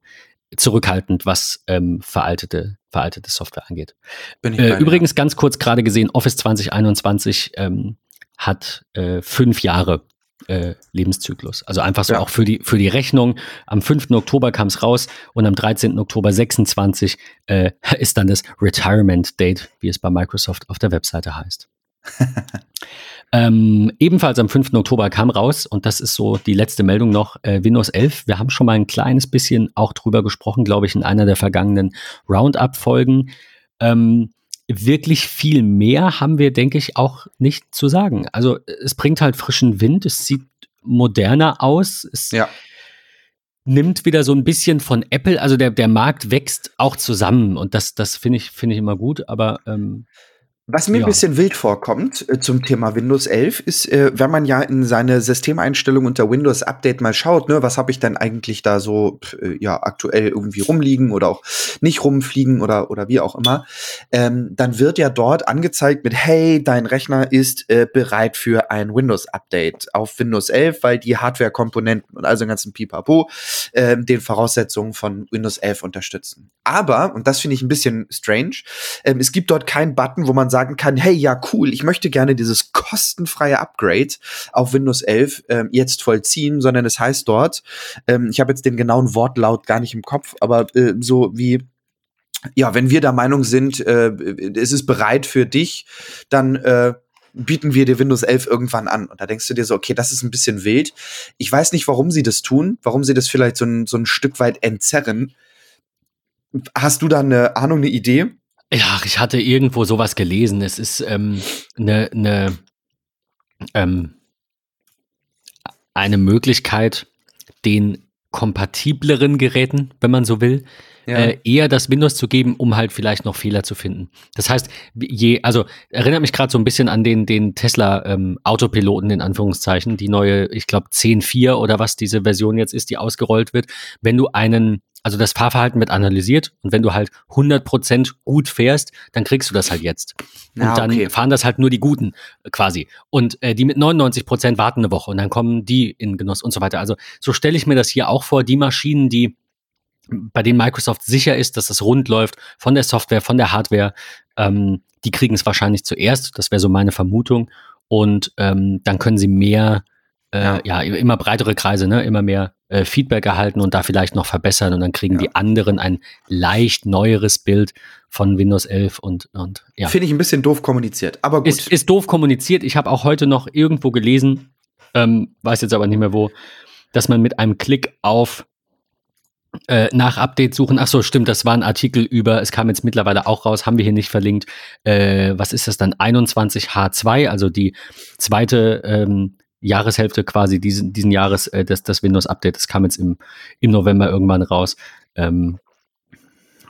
zurückhaltend, 0.55 1.25
was 1.25 1.63
ähm, 1.67 1.99
veraltete, 2.01 2.77
veraltete 2.89 3.29
Software 3.31 3.69
angeht. 3.69 3.95
Äh, 4.43 4.79
übrigens 4.79 5.15
ganz 5.15 5.35
kurz 5.35 5.59
gerade 5.59 5.83
gesehen, 5.83 6.09
Office 6.11 6.37
2021 6.37 7.51
ähm, 7.57 7.97
hat 8.37 8.85
äh, 8.93 9.21
fünf 9.21 9.61
Jahre 9.61 10.05
äh, 10.47 10.75
Lebenszyklus. 10.93 11.63
Also 11.63 11.81
einfach 11.81 12.03
so 12.03 12.13
Ja. 12.13 12.19
auch 12.19 12.29
für 12.29 12.45
die, 12.45 12.59
für 12.63 12.77
die 12.77 12.87
Rechnung. 12.87 13.39
Am 13.65 13.81
5. 13.81 14.11
Oktober 14.11 14.51
kam 14.51 14.67
es 14.67 14.83
raus 14.83 15.07
und 15.33 15.45
am 15.45 15.55
13. 15.55 15.97
Oktober 15.99 16.31
26 16.31 17.17
äh, 17.47 17.71
ist 17.97 18.17
dann 18.17 18.27
das 18.27 18.43
Retirement 18.61 19.39
Date, 19.39 19.69
wie 19.79 19.89
es 19.89 19.99
bei 19.99 20.09
Microsoft 20.09 20.69
auf 20.69 20.79
der 20.79 20.91
Webseite 20.91 21.35
heißt. 21.35 21.67
ähm, 23.31 23.91
ebenfalls 23.99 24.39
am 24.39 24.49
5. 24.49 24.73
Oktober 24.73 25.09
kam 25.09 25.29
raus, 25.29 25.65
und 25.65 25.85
das 25.85 25.99
ist 25.99 26.15
so 26.15 26.37
die 26.37 26.53
letzte 26.53 26.83
Meldung 26.83 27.09
noch, 27.09 27.37
äh, 27.43 27.63
Windows 27.63 27.89
11. 27.89 28.27
Wir 28.27 28.39
haben 28.39 28.49
schon 28.49 28.65
mal 28.65 28.73
ein 28.73 28.87
kleines 28.87 29.27
bisschen 29.27 29.69
auch 29.75 29.93
drüber 29.93 30.23
gesprochen, 30.23 30.63
glaube 30.63 30.85
ich, 30.85 30.95
in 30.95 31.03
einer 31.03 31.25
der 31.25 31.35
vergangenen 31.35 31.93
Roundup-Folgen. 32.29 33.31
Ähm, 33.79 34.31
wirklich 34.69 35.27
viel 35.27 35.63
mehr 35.63 36.19
haben 36.19 36.37
wir, 36.37 36.51
denke 36.51 36.77
ich, 36.77 36.97
auch 36.97 37.27
nicht 37.37 37.73
zu 37.73 37.87
sagen. 37.87 38.27
Also 38.31 38.59
es 38.83 38.95
bringt 38.95 39.21
halt 39.21 39.35
frischen 39.35 39.79
Wind, 39.81 40.05
es 40.05 40.25
sieht 40.25 40.41
moderner 40.81 41.61
aus, 41.61 42.07
es 42.11 42.31
Ja. 42.31 42.49
nimmt 43.65 44.05
wieder 44.05 44.23
so 44.23 44.33
ein 44.33 44.43
bisschen 44.45 44.79
von 44.79 45.05
Apple, 45.09 45.41
also 45.41 45.57
der, 45.57 45.71
der 45.71 45.87
Markt 45.87 46.31
wächst 46.31 46.71
auch 46.77 46.95
zusammen 46.95 47.57
und 47.57 47.73
das, 47.73 47.93
das 47.95 48.15
finde 48.17 48.37
ich, 48.37 48.51
finde 48.51 48.75
ich 48.75 48.79
immer 48.79 48.95
gut, 48.97 49.27
aber 49.29 49.59
ähm, 49.65 50.05
Was 50.69 50.89
mir 50.89 50.97
Ja. 50.97 51.05
ein 51.05 51.09
bisschen 51.09 51.37
wild 51.37 51.55
vorkommt 51.55 52.27
äh, 52.27 52.41
zum 52.41 52.61
Thema 52.61 52.93
Windows 52.93 53.25
11 53.25 53.61
ist, 53.61 53.89
äh, 53.89 54.11
wenn 54.13 54.29
man 54.29 54.43
ja 54.43 54.61
in 54.61 54.83
seine 54.83 55.21
Systemeinstellungen 55.21 56.07
unter 56.07 56.29
Windows 56.29 56.61
Update 56.61 56.99
mal 56.99 57.13
schaut, 57.13 57.47
ne, 57.47 57.63
was 57.63 57.77
habe 57.77 57.89
ich 57.89 58.01
denn 58.01 58.17
eigentlich 58.17 58.63
da 58.63 58.81
so 58.81 59.21
äh, 59.41 59.55
ja 59.61 59.81
aktuell 59.81 60.27
irgendwie 60.27 60.59
rumliegen 60.59 61.13
oder 61.13 61.29
auch 61.29 61.41
nicht 61.79 62.03
rumfliegen 62.03 62.61
oder 62.61 62.91
oder 62.91 63.07
wie 63.07 63.21
auch 63.21 63.35
immer, 63.35 63.65
ähm, 64.11 64.49
dann 64.57 64.77
wird 64.77 64.97
ja 64.97 65.09
dort 65.09 65.47
angezeigt 65.47 66.03
mit 66.03 66.13
Hey, 66.13 66.61
dein 66.61 66.85
Rechner 66.85 67.31
ist 67.31 67.65
bereit 67.93 68.35
für 68.35 68.69
ein 68.69 68.93
Windows 68.93 69.27
Update 69.27 69.87
auf 69.93 70.19
Windows 70.19 70.49
11, 70.49 70.83
weil 70.83 70.99
die 70.99 71.15
Hardware-Komponenten 71.15 72.17
und 72.17 72.25
also 72.25 72.43
den 72.43 72.49
ganzen 72.49 72.73
Pipapo 72.73 73.29
ähm, 73.73 74.05
den 74.05 74.19
Voraussetzungen 74.19 74.93
von 74.93 75.27
Windows 75.31 75.59
11 75.59 75.83
unterstützen. 75.83 76.51
Aber 76.65 77.13
und 77.15 77.25
das 77.27 77.39
finde 77.39 77.55
ich 77.55 77.61
ein 77.61 77.67
bisschen 77.69 78.07
strange, 78.09 78.63
ähm, 79.05 79.19
es 79.19 79.31
gibt 79.31 79.49
dort 79.49 79.65
keinen 79.65 79.95
Button, 79.95 80.27
wo 80.27 80.33
man 80.33 80.49
sagen 80.57 80.75
kann, 80.75 80.97
hey, 80.97 81.13
ja, 81.13 81.39
cool, 81.53 81.71
ich 81.71 81.83
möchte 81.83 82.09
gerne 82.09 82.33
dieses 82.33 82.71
kostenfreie 82.71 83.59
Upgrade 83.59 84.15
auf 84.53 84.73
Windows 84.73 85.03
11 85.03 85.43
ähm, 85.49 85.69
jetzt 85.71 86.01
vollziehen, 86.01 86.61
sondern 86.61 86.83
es 86.83 86.99
heißt 86.99 87.27
dort, 87.27 87.61
ähm, 88.07 88.29
ich 88.31 88.39
habe 88.39 88.51
jetzt 88.51 88.65
den 88.65 88.75
genauen 88.75 89.13
Wortlaut 89.13 89.67
gar 89.67 89.79
nicht 89.79 89.93
im 89.93 90.01
Kopf, 90.01 90.33
aber 90.39 90.65
äh, 90.75 90.95
so 90.99 91.31
wie 91.35 91.67
ja, 92.55 92.73
wenn 92.73 92.89
wir 92.89 93.01
der 93.01 93.11
Meinung 93.11 93.43
sind, 93.43 93.85
äh, 93.85 94.09
es 94.55 94.71
ist 94.71 94.87
bereit 94.87 95.27
für 95.27 95.45
dich, 95.45 95.85
dann 96.29 96.55
äh, 96.55 96.93
bieten 97.33 97.75
wir 97.75 97.85
dir 97.85 97.99
Windows 97.99 98.23
11 98.23 98.47
irgendwann 98.47 98.87
an. 98.87 99.05
Und 99.05 99.21
da 99.21 99.27
denkst 99.27 99.47
du 99.47 99.53
dir 99.53 99.65
so, 99.65 99.75
okay, 99.75 99.93
das 99.93 100.11
ist 100.11 100.23
ein 100.23 100.31
bisschen 100.31 100.63
wild. 100.63 100.93
Ich 101.37 101.51
weiß 101.51 101.71
nicht, 101.71 101.87
warum 101.87 102.09
sie 102.09 102.23
das 102.23 102.41
tun, 102.41 102.79
warum 102.81 103.03
sie 103.03 103.13
das 103.13 103.27
vielleicht 103.27 103.57
so 103.57 103.65
ein, 103.65 103.85
so 103.85 103.97
ein 103.97 104.07
Stück 104.07 104.39
weit 104.39 104.63
entzerren. 104.63 105.33
Hast 106.75 107.03
du 107.03 107.07
da 107.07 107.19
eine 107.19 107.55
Ahnung, 107.55 107.79
eine 107.79 107.89
Idee? 107.89 108.37
Ja, 108.73 108.99
ich 109.05 109.19
hatte 109.19 109.39
irgendwo 109.39 109.85
sowas 109.85 110.15
gelesen. 110.15 110.61
Es 110.61 110.77
ist 110.77 110.99
ähm, 111.01 111.41
eine, 111.77 112.11
eine, 112.11 112.57
ähm, 113.73 114.15
eine 115.93 116.17
Möglichkeit, 116.17 117.07
den 117.63 118.09
kompatibleren 118.31 119.37
Geräten, 119.37 119.93
wenn 120.01 120.11
man 120.11 120.25
so 120.25 120.41
will, 120.41 120.65
äh, 121.07 121.37
eher 121.43 121.67
das 121.67 121.89
Windows 121.89 122.15
zu 122.15 122.27
geben, 122.27 122.55
um 122.57 122.75
halt 122.75 122.91
vielleicht 122.91 123.25
noch 123.25 123.35
Fehler 123.35 123.63
zu 123.63 123.75
finden. 123.75 124.09
Das 124.35 124.49
heißt, 124.49 124.69
je, 124.95 125.41
also 125.43 125.65
erinnert 125.89 126.21
mich 126.21 126.33
gerade 126.33 126.51
so 126.51 126.57
ein 126.57 126.63
bisschen 126.63 126.89
an 126.89 127.03
den, 127.03 127.25
den 127.25 127.55
Tesla 127.55 128.05
ähm, 128.05 128.37
Autopiloten 128.43 129.09
in 129.09 129.21
Anführungszeichen, 129.21 129.97
die 129.97 130.09
neue, 130.09 130.47
ich 130.47 130.67
glaube 130.67 130.87
10.4 130.91 131.53
oder 131.53 131.79
was 131.79 131.95
diese 131.95 132.23
Version 132.23 132.57
jetzt 132.57 132.73
ist, 132.73 132.89
die 132.89 132.97
ausgerollt 132.97 133.53
wird. 133.53 133.67
Wenn 134.01 134.17
du 134.17 134.27
einen, 134.33 134.81
also 135.03 135.17
das 135.17 135.31
Fahrverhalten 135.31 135.79
wird 135.79 135.91
analysiert 135.91 136.51
und 136.61 136.73
wenn 136.73 136.81
du 136.81 136.93
halt 136.93 137.09
100% 137.29 138.11
gut 138.25 138.49
fährst, 138.49 138.91
dann 139.13 139.23
kriegst 139.23 139.49
du 139.49 139.53
das 139.53 139.71
halt 139.71 139.81
jetzt. 139.81 140.15
Und 140.57 140.63
Ah, 140.63 140.75
dann 140.75 140.91
okay. 140.91 141.09
fahren 141.09 141.29
das 141.29 141.45
halt 141.45 141.59
nur 141.59 141.69
die 141.69 141.79
Guten 141.79 142.13
äh, 142.43 142.49
quasi. 142.51 142.89
Und 143.09 143.41
äh, 143.41 143.55
die 143.55 143.63
mit 143.63 143.77
99% 143.77 144.57
warten 144.57 144.81
eine 144.81 144.91
Woche 144.91 145.11
und 145.11 145.17
dann 145.17 145.29
kommen 145.29 145.63
die 145.63 145.91
in 145.91 146.17
Genuss 146.17 146.41
und 146.41 146.51
so 146.51 146.59
weiter. 146.59 146.79
Also 146.79 146.95
so 147.21 147.31
stelle 147.31 147.55
ich 147.55 147.65
mir 147.65 147.75
das 147.75 147.87
hier 147.87 148.09
auch 148.09 148.23
vor, 148.23 148.43
die 148.43 148.57
Maschinen, 148.57 149.07
die 149.07 149.37
bei 150.09 150.43
denen 150.43 150.57
Microsoft 150.57 151.03
sicher 151.03 151.35
ist, 151.35 151.57
dass 151.57 151.69
es 151.69 151.81
rund 151.81 152.07
läuft, 152.07 152.35
von 152.57 152.75
der 152.75 152.83
Software, 152.83 153.21
von 153.21 153.37
der 153.37 153.51
Hardware, 153.51 153.93
ähm, 154.37 154.81
die 155.05 155.11
kriegen 155.11 155.35
es 155.35 155.45
wahrscheinlich 155.45 155.85
zuerst. 155.85 156.37
Das 156.37 156.51
wäre 156.51 156.59
so 156.59 156.69
meine 156.69 156.91
Vermutung. 156.91 157.49
Und 157.87 158.33
ähm, 158.37 158.81
dann 158.83 158.99
können 158.99 159.17
sie 159.17 159.27
mehr, 159.27 159.83
äh, 160.33 160.41
Ja. 160.43 160.61
ja. 160.65 160.81
immer 160.81 161.15
breitere 161.17 161.55
Kreise, 161.55 161.87
ne, 161.87 162.03
immer 162.03 162.21
mehr 162.21 162.53
äh, 162.69 162.83
Feedback 162.83 163.25
erhalten 163.25 163.61
und 163.61 163.73
da 163.73 163.83
vielleicht 163.83 164.13
noch 164.15 164.25
verbessern. 164.25 164.73
Und 164.73 164.81
dann 164.81 164.91
kriegen 164.91 165.15
Ja. 165.15 165.21
die 165.21 165.35
anderen 165.35 165.79
ein 165.79 165.99
leicht 166.27 166.85
neueres 166.85 167.39
Bild 167.39 167.73
von 168.09 168.37
Windows 168.37 168.65
11 168.65 168.99
und, 168.99 169.29
und 169.33 169.65
ja. 169.75 169.87
Finde 169.87 170.05
ich 170.05 170.11
ein 170.11 170.17
bisschen 170.17 170.41
doof 170.41 170.61
kommuniziert, 170.61 171.19
aber 171.21 171.39
gut. 171.39 171.47
Ist, 171.47 171.67
ist 171.69 171.89
doof 171.89 172.07
kommuniziert. 172.07 172.63
Ich 172.63 172.75
habe 172.75 172.89
auch 172.89 173.03
heute 173.05 173.27
noch 173.27 173.47
irgendwo 173.51 173.91
gelesen, 173.91 174.49
ähm, 174.93 175.35
weiß 175.43 175.61
jetzt 175.61 175.73
aber 175.73 175.87
nicht 175.87 175.99
mehr 175.99 176.11
wo, 176.13 176.29
dass 176.91 177.07
man 177.07 177.21
mit 177.21 177.39
einem 177.39 177.57
Klick 177.57 177.97
auf 178.01 178.45
äh, 179.67 179.89
nach 179.91 180.17
Update 180.17 180.55
suchen. 180.55 180.79
Ach 180.79 180.87
so, 180.87 181.01
stimmt, 181.01 181.27
das 181.27 181.45
war 181.45 181.53
ein 181.53 181.63
Artikel 181.63 182.03
über, 182.03 182.41
es 182.41 182.51
kam 182.51 182.69
jetzt 182.69 182.83
mittlerweile 182.83 183.27
auch 183.27 183.45
raus, 183.45 183.65
haben 183.65 183.77
wir 183.77 183.83
hier 183.83 183.93
nicht 183.93 184.09
verlinkt. 184.09 184.45
Äh, 184.83 185.33
was 185.37 185.53
ist 185.53 185.67
das 185.67 185.77
dann? 185.77 185.93
21H2, 185.93 187.27
also 187.27 187.49
die 187.49 187.75
zweite 188.17 188.81
ähm, 188.85 189.37
Jahreshälfte 189.59 190.23
quasi 190.23 190.59
diesen, 190.59 190.93
diesen 190.93 191.11
Jahres, 191.11 191.47
äh, 191.47 191.65
das, 191.65 191.83
das 191.83 192.03
Windows-Update, 192.03 192.55
das 192.55 192.67
kam 192.67 192.83
jetzt 192.83 192.97
im, 192.97 193.17
im 193.59 193.71
November 193.71 194.09
irgendwann 194.09 194.41
raus. 194.41 194.75
Ähm, 195.15 195.59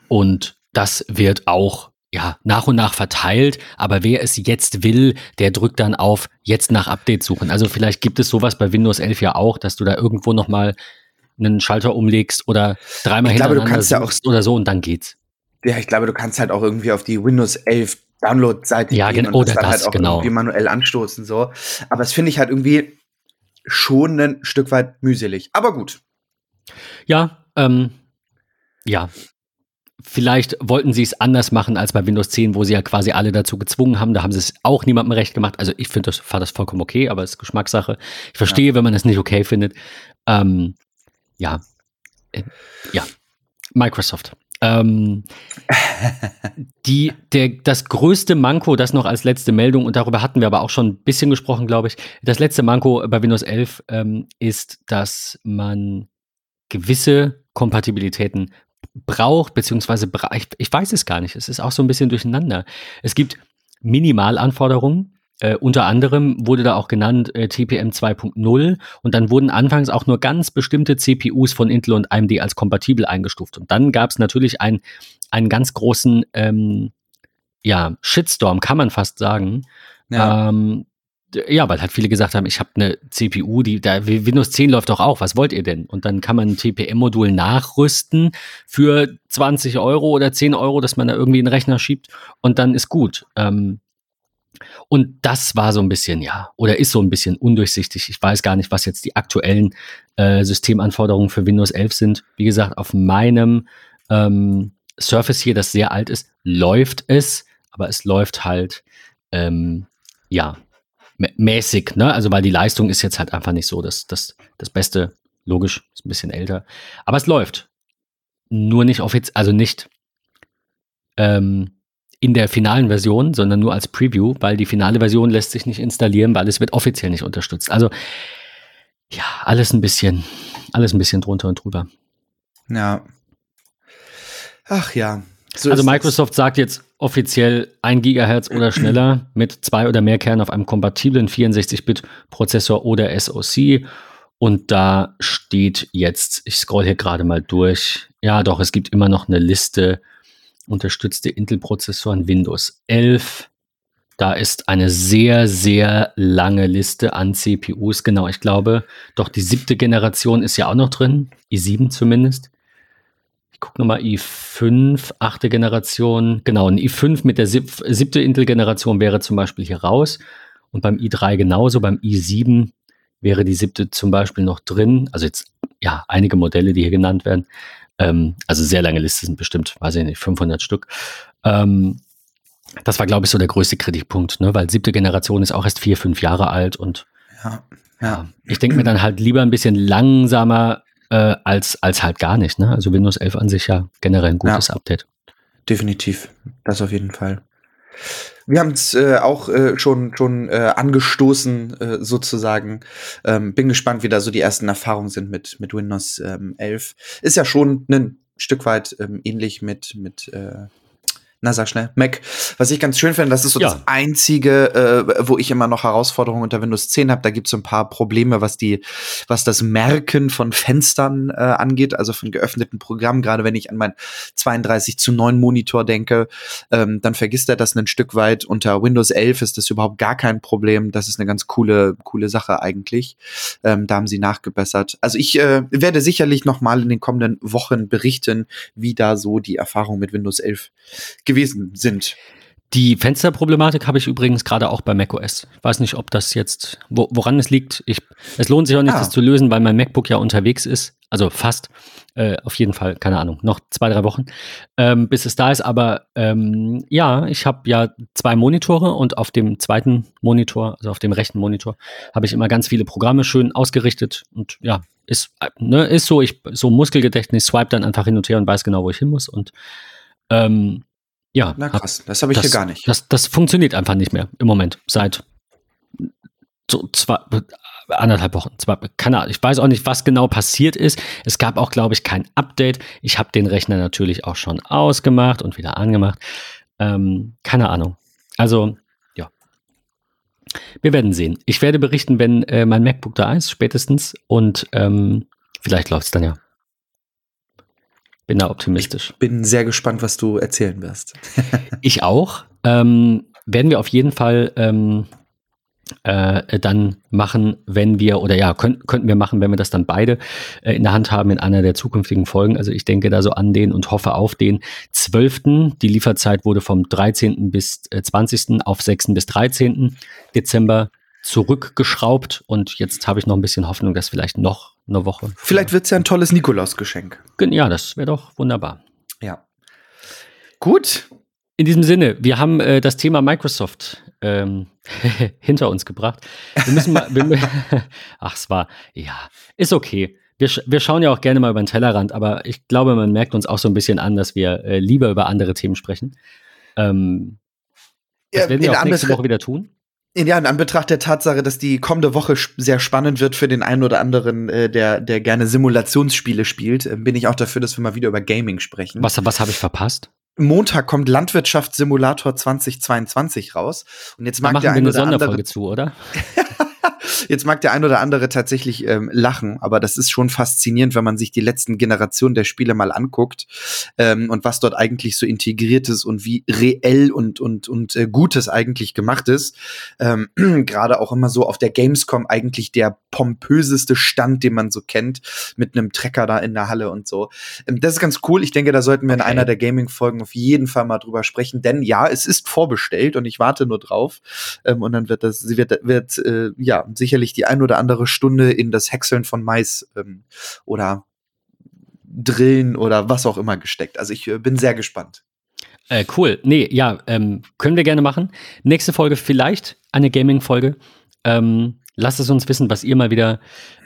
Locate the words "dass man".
54.88-56.08, 90.80-91.10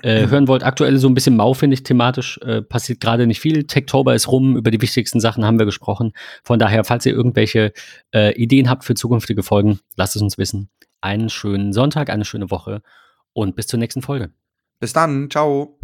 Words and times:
äh, 0.03 0.27
hören 0.27 0.47
wollt. 0.47 0.63
Aktuell 0.63 0.97
so 0.97 1.07
ein 1.07 1.13
bisschen 1.13 1.35
mau, 1.35 1.53
finde 1.53 1.75
ich, 1.75 1.83
thematisch. 1.83 2.39
Äh, 2.43 2.61
passiert 2.61 2.99
gerade 2.99 3.27
nicht 3.27 3.39
viel. 3.39 3.65
Techtober 3.65 4.15
ist 4.15 4.31
rum, 4.31 4.57
über 4.57 4.71
die 4.71 4.81
wichtigsten 4.81 5.19
Sachen 5.19 5.45
haben 5.45 5.59
wir 5.59 5.65
gesprochen. 5.65 6.13
Von 6.43 6.59
daher, 6.59 6.83
falls 6.83 7.05
ihr 7.05 7.13
irgendwelche 7.13 7.71
äh, 8.13 8.33
Ideen 8.33 8.69
habt 8.69 8.83
für 8.83 8.95
zukünftige 8.95 9.43
Folgen, 9.43 9.79
lasst 9.95 10.15
es 10.15 10.21
uns 10.21 10.37
wissen 10.37 10.69
einen 11.01 11.29
schönen 11.29 11.73
Sonntag, 11.73 12.09
eine 12.09 12.25
schöne 12.25 12.51
Woche 12.51 12.81
und 13.33 13.55
bis 13.55 13.67
zur 13.67 13.79
nächsten 13.79 14.01
Folge. 14.01 14.31
Bis 14.79 14.93
dann, 14.93 15.29
ciao. 15.29 15.77